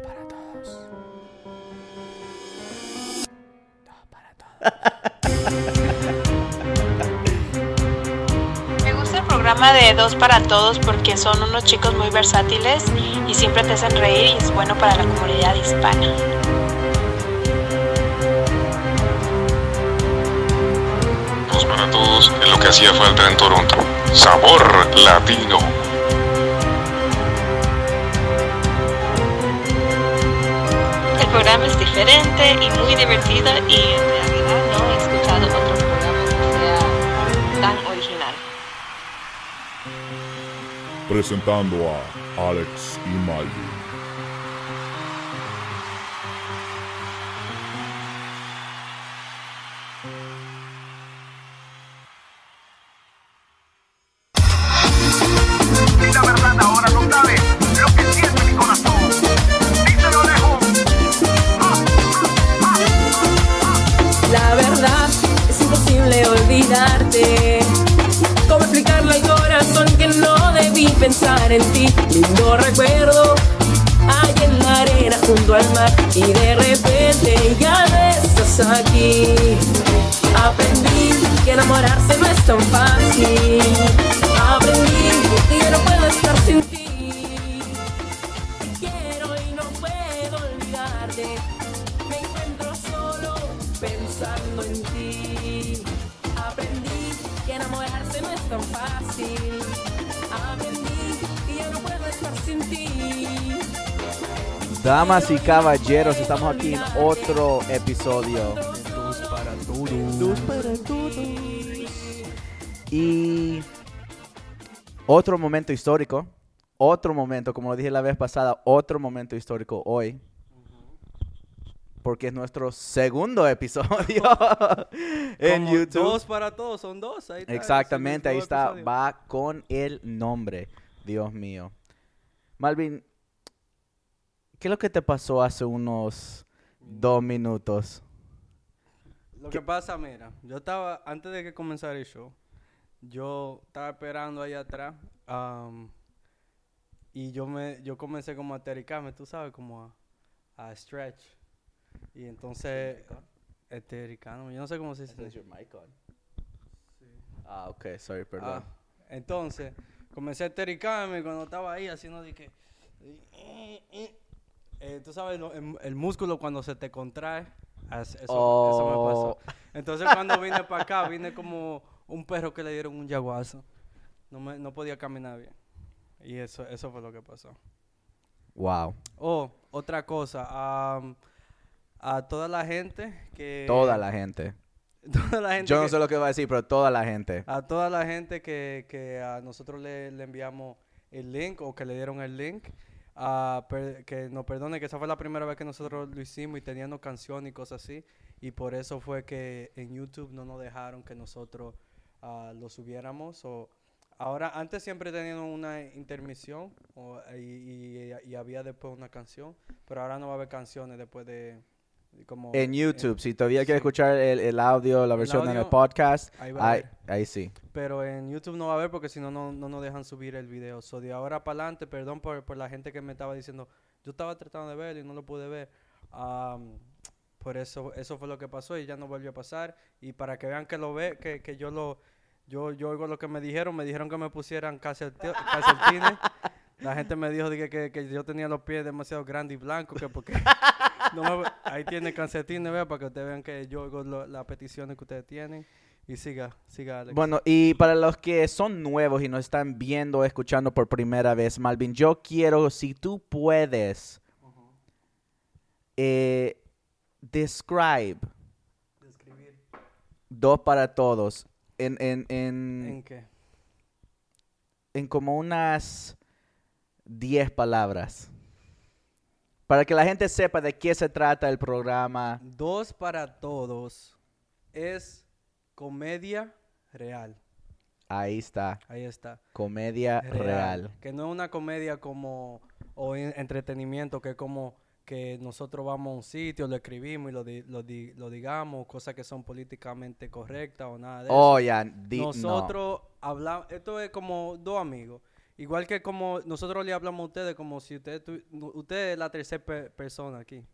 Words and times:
para 0.00 0.20
todos. 0.28 0.80
Dos 3.84 4.02
para 4.10 4.30
todos. 4.34 4.58
Me 8.84 8.92
gusta 8.92 9.18
el 9.18 9.24
programa 9.24 9.72
de 9.72 9.94
Dos 9.94 10.14
para 10.14 10.42
Todos 10.42 10.78
porque 10.78 11.16
son 11.16 11.42
unos 11.42 11.64
chicos 11.64 11.94
muy 11.94 12.10
versátiles 12.10 12.84
y 13.26 13.34
siempre 13.34 13.62
te 13.64 13.72
hacen 13.72 13.90
reír 13.96 14.34
y 14.34 14.36
es 14.38 14.52
bueno 14.52 14.74
para 14.76 14.96
la 14.96 15.04
comunidad 15.04 15.54
hispana. 15.54 16.12
Dos 21.52 21.64
para 21.64 21.90
todos 21.90 22.32
es 22.42 22.48
lo 22.48 22.58
que 22.58 22.68
hacía 22.68 22.92
falta 22.94 23.28
en 23.28 23.36
Toronto. 23.36 23.76
Sabor 24.12 24.96
latino. 24.96 25.77
Diferente 31.98 32.52
y 32.64 32.70
muy 32.78 32.94
divertido 32.94 33.50
y 33.68 33.74
en 33.74 34.08
realidad 34.08 34.62
no 34.72 34.78
he 34.88 34.96
escuchado 34.98 35.46
otro 35.46 35.74
programa 35.74 36.24
que 36.24 36.36
sea 36.58 37.60
tan 37.60 37.86
original. 37.86 38.34
presentando 41.08 41.76
a 41.90 42.50
Alex 42.50 43.00
y 43.04 43.26
Malvin. 43.26 43.67
Olvidarte. 66.78 67.60
¿Cómo 68.48 68.60
explicarle 68.60 69.14
al 69.14 69.22
corazón 69.22 69.86
que 69.96 70.08
no 70.08 70.52
debí 70.52 70.88
pensar 71.00 71.50
en 71.50 71.62
ti? 71.72 71.88
Lindo 72.10 72.56
recuerdo, 72.56 73.34
hay 74.08 74.44
en 74.44 74.58
la 74.58 74.80
arena 74.80 75.16
junto 75.26 75.54
al 75.54 75.68
mar 75.74 75.92
y 76.14 76.22
de 76.22 76.54
repente 76.54 77.56
ya 77.58 77.86
no 77.86 77.96
estás 77.96 78.66
aquí. 78.66 79.34
Aprendí 80.36 81.14
que 81.44 81.52
enamorarse 81.52 82.16
no 82.18 82.26
es 82.26 82.44
tan 82.44 82.60
fácil. 82.60 83.62
Aprendí 84.48 85.10
que 85.48 85.58
yo 85.58 85.70
no 85.70 85.78
puedo 85.78 86.06
estar 86.06 86.38
sin 86.46 86.67
tan 98.48 98.60
fácil. 98.62 99.60
Aprendí 100.32 101.18
que 101.46 101.56
yo 101.62 101.70
no 101.72 101.78
puedo 101.80 102.06
estar 102.06 102.36
sin 102.38 102.60
ti. 102.70 103.58
Damas 104.82 105.30
y 105.30 105.38
caballeros, 105.38 106.16
estamos 106.18 106.54
aquí 106.54 106.74
en 106.74 106.80
otro 106.96 107.60
episodio. 107.68 108.54
Dos 108.54 109.20
para 109.30 109.52
todos. 109.66 110.40
para 110.40 110.74
todos. 110.84 111.16
Y 112.90 113.62
otro 115.06 115.38
momento 115.38 115.72
histórico. 115.72 116.26
Otro 116.80 117.12
momento, 117.12 117.52
como 117.52 117.70
lo 117.70 117.76
dije 117.76 117.90
la 117.90 118.02
vez 118.02 118.16
pasada, 118.16 118.62
otro 118.64 119.00
momento 119.00 119.34
histórico 119.34 119.82
hoy. 119.84 120.20
Porque 122.08 122.28
es 122.28 122.32
nuestro 122.32 122.72
segundo 122.72 123.46
episodio 123.46 124.22
en 125.38 125.64
Como 125.64 125.74
YouTube. 125.74 126.02
Dos 126.04 126.24
para 126.24 126.56
todos, 126.56 126.80
son 126.80 127.00
dos. 127.00 127.30
Ahí 127.30 127.42
está, 127.42 127.52
Exactamente, 127.52 128.30
ahí 128.30 128.38
está. 128.38 128.68
episodio. 128.68 128.84
Va 128.86 129.26
con 129.26 129.62
el 129.68 130.00
nombre. 130.02 130.70
Dios 131.04 131.30
mío. 131.34 131.70
Malvin, 132.56 133.04
¿qué 134.58 134.68
es 134.68 134.70
lo 134.70 134.78
que 134.78 134.88
te 134.88 135.02
pasó 135.02 135.42
hace 135.42 135.66
unos 135.66 136.46
dos 136.80 137.22
minutos? 137.22 138.02
Lo 139.38 139.50
que 139.50 139.60
pasa, 139.60 139.98
mira, 139.98 140.32
yo 140.42 140.56
estaba, 140.56 141.02
antes 141.04 141.30
de 141.30 141.42
que 141.42 141.52
comenzara 141.52 141.92
el 141.98 142.06
show, 142.06 142.32
yo 143.02 143.60
estaba 143.66 143.90
esperando 143.90 144.40
ahí 144.40 144.54
atrás 144.54 144.94
y 147.12 147.32
yo 147.32 147.46
me, 147.46 147.82
yo 147.82 147.98
comencé 147.98 148.34
como 148.34 148.54
a 148.54 148.64
tericarme, 148.64 149.12
tú 149.12 149.26
sabes, 149.26 149.52
como 149.52 149.82
a, 150.56 150.68
a 150.70 150.74
stretch. 150.74 151.37
Y 152.14 152.24
entonces, 152.26 153.04
estericándome, 153.70 154.54
yo 154.54 154.60
no 154.60 154.66
sé 154.66 154.78
cómo 154.78 154.94
se 154.94 155.02
dice. 155.02 155.14
Ah, 157.46 157.68
ok, 157.70 157.86
sorry, 157.98 158.24
perdón. 158.24 158.62
Ah, 158.66 159.06
entonces, 159.10 159.72
comencé 160.14 160.44
a 160.44 160.48
estericarme 160.48 161.22
cuando 161.22 161.44
estaba 161.44 161.72
ahí 161.72 161.88
haciendo 161.88 162.22
de 162.22 162.34
que... 162.34 162.50
eh, 164.80 165.00
tú 165.04 165.12
sabes, 165.12 165.38
lo- 165.40 165.52
el, 165.52 165.76
el 165.82 165.94
músculo 165.94 166.38
cuando 166.38 166.62
se 166.62 166.74
te 166.76 166.90
contrae, 166.90 167.46
as- 167.90 168.14
eso, 168.16 168.68
eso 168.70 168.84
me 168.84 168.94
Oh. 168.96 169.04
pasó. 169.04 169.38
Entonces 169.74 170.08
cuando 170.12 170.40
vine 170.40 170.62
para 170.64 170.82
acá, 170.82 171.08
vine 171.08 171.32
como 171.34 171.82
un 172.06 172.24
perro 172.24 172.52
que 172.52 172.62
le 172.62 172.72
dieron 172.72 172.94
un 172.96 173.08
yaguazo. 173.08 173.64
No, 174.30 174.40
me, 174.40 174.58
no 174.58 174.72
podía 174.72 174.98
caminar 174.98 175.38
bien. 175.38 175.52
Y 176.22 176.36
eso, 176.36 176.66
eso 176.66 176.90
fue 176.90 177.00
lo 177.00 177.12
que 177.12 177.22
pasó. 177.22 177.56
Wow. 178.54 178.94
Oh, 179.16 179.50
otra 179.70 180.04
cosa. 180.04 180.46
am, 180.96 181.14
a 182.00 182.28
toda 182.28 182.48
la 182.48 182.64
gente 182.64 183.14
que... 183.34 183.64
Toda 183.66 183.96
la 183.98 184.12
gente. 184.12 184.54
toda 185.12 185.40
la 185.40 185.54
gente 185.54 185.66
Yo 185.70 185.76
no 185.76 185.82
que- 185.84 185.88
sé 185.88 185.98
lo 185.98 186.08
que 186.08 186.16
va 186.16 186.26
a 186.26 186.28
decir, 186.28 186.48
pero 186.48 186.64
toda 186.64 186.90
la 186.90 187.04
gente. 187.04 187.44
a 187.46 187.66
toda 187.66 187.88
la 187.90 188.04
gente 188.06 188.42
que, 188.42 188.86
que 188.88 189.20
a 189.20 189.40
nosotros 189.40 189.80
le, 189.80 190.10
le 190.10 190.24
enviamos 190.24 190.76
el 191.10 191.32
link 191.32 191.60
o 191.62 191.74
que 191.74 191.84
le 191.84 191.94
dieron 191.94 192.20
el 192.20 192.36
link, 192.36 192.68
ah, 193.16 193.66
per- 193.68 194.04
que 194.04 194.28
nos 194.28 194.44
perdone 194.44 194.78
que 194.80 194.86
esa 194.86 194.98
fue 194.98 195.08
la 195.08 195.16
primera 195.16 195.46
vez 195.46 195.56
que 195.56 195.64
nosotros 195.64 196.08
lo 196.14 196.20
hicimos 196.20 196.58
y 196.58 196.62
teníamos 196.62 197.00
canciones 197.00 197.50
y 197.50 197.52
cosas 197.52 197.82
así. 197.82 198.04
Y 198.40 198.50
por 198.52 198.74
eso 198.74 199.00
fue 199.00 199.24
que 199.24 199.72
en 199.76 199.94
YouTube 199.94 200.30
no 200.32 200.44
nos 200.44 200.60
dejaron 200.60 201.02
que 201.02 201.14
nosotros 201.14 201.74
ah, 202.22 202.52
lo 202.54 202.68
subiéramos. 202.68 203.44
O, 203.44 203.70
ahora, 204.18 204.50
antes 204.54 204.82
siempre 204.82 205.10
teníamos 205.10 205.52
una 205.52 205.80
intermisión 205.82 206.74
o- 206.94 207.20
y, 207.34 207.40
y- 207.40 208.12
y 208.26 208.34
había 208.34 208.62
después 208.62 208.92
una 208.94 209.08
canción, 209.08 209.56
pero 209.86 210.02
ahora 210.02 210.18
no 210.18 210.26
va 210.26 210.32
a 210.34 210.36
haber 210.36 210.48
canciones 210.48 210.98
después 210.98 211.24
de... 211.26 211.60
Como, 212.26 212.50
En 212.52 212.74
YouTube, 212.74 213.18
si 213.20 213.32
todavía 213.32 213.60
quieres 213.64 213.80
sí. 213.80 213.88
escuchar 213.88 214.16
el, 214.18 214.40
el 214.40 214.60
audio, 214.60 215.06
la 215.06 215.16
versión 215.16 215.44
en 215.44 215.50
el 215.52 215.56
audio, 215.58 215.70
podcast, 215.70 216.34
ahí 216.40 216.52
va 216.52 216.76
ahí, 217.06 217.24
sí. 217.24 217.50
Pero 217.72 218.04
en 218.04 218.30
YouTube 218.30 218.56
no 218.56 218.66
va 218.66 218.72
a 218.72 218.76
haber 218.76 218.90
porque 218.90 219.08
si 219.08 219.18
no, 219.20 219.30
no 219.30 219.52
no 219.52 219.68
nos 219.68 219.82
dejan 219.82 220.04
subir 220.04 220.34
el 220.34 220.46
video. 220.46 220.82
So, 220.82 221.00
de 221.00 221.12
ahora 221.12 221.44
para 221.44 221.62
adelante, 221.62 221.86
perdón 221.86 222.20
por, 222.20 222.44
por 222.44 222.56
la 222.56 222.68
gente 222.68 222.92
que 222.92 223.00
me 223.00 223.12
estaba 223.12 223.34
diciendo, 223.34 223.68
yo 224.04 224.10
estaba 224.10 224.36
tratando 224.36 224.68
de 224.68 224.76
verlo 224.76 225.00
y 225.00 225.04
no 225.04 225.14
lo 225.14 225.24
pude 225.24 225.48
ver. 225.48 225.70
Am, 226.10 226.78
por 227.38 227.56
eso, 227.56 227.94
eso 227.94 228.18
fue 228.18 228.26
lo 228.28 228.36
que 228.36 228.48
pasó 228.48 228.76
y 228.76 228.84
ya 228.84 228.96
no 228.96 229.06
volvió 229.06 229.30
a 229.30 229.34
pasar. 229.34 229.76
Y 230.00 230.12
para 230.12 230.38
que 230.38 230.48
vean 230.48 230.66
que 230.66 230.76
lo 230.76 230.92
ve, 230.92 231.18
que, 231.18 231.40
que 231.40 231.56
yo 231.56 231.70
lo, 231.70 232.00
yo, 232.46 232.72
yo 232.72 232.90
oigo 232.90 233.06
lo 233.06 233.18
que 233.18 233.28
me 233.28 233.40
dijeron, 233.40 233.74
me 233.76 233.84
dijeron 233.84 234.08
que 234.10 234.18
me 234.18 234.28
pusieran 234.28 234.80
calceti- 234.80 235.32
calcetines. 235.52 236.18
La 236.80 236.94
gente 236.94 237.16
me 237.16 237.30
dijo 237.30 237.48
que, 237.50 237.68
que, 237.68 237.90
que 237.90 238.08
yo 238.08 238.24
tenía 238.24 238.48
los 238.48 238.60
pies 238.62 238.84
demasiado 238.84 239.24
grandes 239.24 239.56
y 239.56 239.58
blancos, 239.58 239.98
que 240.00 240.08
porque 240.08 240.32
no 241.14 241.38
me- 241.38 241.46
ahí 241.64 241.84
tiene 241.84 242.12
calcetines, 242.14 242.72
vea, 242.72 242.86
para 242.86 242.98
que 243.00 243.06
ustedes 243.06 243.26
vean 243.26 243.42
que 243.42 243.66
yo 243.66 243.82
oigo 243.82 244.02
lo- 244.04 244.26
las 244.26 244.44
peticiones 244.46 244.96
que 244.96 245.04
ustedes 245.04 245.26
tienen. 245.26 245.66
Y 246.06 246.16
siga, 246.16 246.56
siga, 246.66 247.00
Alex. 247.00 247.14
Bueno, 247.14 247.40
y 247.44 247.74
para 247.74 247.94
los 247.94 248.16
que 248.16 248.48
son 248.48 248.82
nuevos 248.82 249.22
y 249.22 249.28
nos 249.28 249.40
están 249.40 249.78
viendo, 249.78 250.24
escuchando 250.24 250.72
por 250.72 250.88
primera 250.88 251.34
vez, 251.34 251.58
Malvin, 251.58 251.92
yo 251.92 252.22
quiero, 252.22 252.70
si 252.70 252.94
tú 252.94 253.22
puedes, 253.28 254.22
eh, 255.96 256.56
describe 257.20 258.16
Describir. 259.00 259.54
dos 260.30 260.60
para 260.60 260.94
todos 260.94 261.46
en, 261.76 261.96
en, 262.00 262.24
en, 262.28 262.86
¿En 262.88 263.02
qué? 263.02 263.24
en 264.94 265.06
como 265.08 265.36
unas 265.36 266.16
10 267.04 267.50
palabras. 267.50 268.30
Para 269.68 269.84
que 269.84 269.94
la 269.94 270.02
gente 270.02 270.26
sepa 270.30 270.62
de 270.62 270.72
qué 270.72 270.94
se 270.94 271.10
trata 271.10 271.46
el 271.46 271.58
programa. 271.58 272.40
Dos 272.42 272.90
para 272.90 273.26
todos 273.38 274.16
es 274.72 275.26
comedia 275.74 276.54
real. 276.90 277.36
Ahí 278.08 278.38
está, 278.38 278.80
Ahí 278.88 279.04
está. 279.04 279.38
comedia 279.52 280.22
real. 280.22 280.90
Que 281.02 281.12
no 281.12 281.26
es 281.26 281.30
una 281.32 281.50
comedia 281.50 281.98
como 281.98 282.62
o 282.94 283.14
en- 283.14 283.34
entretenimiento 283.36 284.22
que 284.22 284.30
es 284.30 284.36
como 284.36 284.74
que 285.04 285.36
nosotros 285.38 285.84
vamos 285.84 286.12
a 286.12 286.14
un 286.16 286.22
sitio, 286.22 286.66
lo 286.66 286.74
escribimos 286.76 287.30
y 287.30 287.34
lo, 287.34 287.44
di- 287.44 287.62
lo, 287.64 287.82
di- 287.82 288.14
lo 288.14 288.30
digamos, 288.30 288.86
cosas 288.86 289.14
que 289.14 289.22
son 289.22 289.44
políticamente 289.44 290.30
correctas 290.30 290.86
o 290.90 290.96
nada 290.96 291.24
de 291.24 291.28
eso. 291.28 291.34
Oh, 291.36 291.60
ya, 291.60 291.84
no. 291.84 291.92
Nosotros 292.10 293.02
hablamos, 293.20 293.66
esto 293.70 294.00
es 294.00 294.08
como 294.08 294.56
dos 294.56 294.80
amigos 294.80 295.20
Igual 295.58 295.86
que 295.86 296.00
como 296.00 296.40
nosotros 296.46 296.84
le 296.86 296.92
hablamos 296.92 297.20
a 297.20 297.26
ustedes, 297.26 297.54
como 297.54 297.80
si 297.80 297.96
ustedes, 297.96 298.24
tu- 298.24 298.40
usted 298.74 299.12
es 299.12 299.18
la 299.18 299.28
tercera 299.30 299.62
pe- 299.64 299.90
persona 299.90 300.38
aquí. 300.38 300.64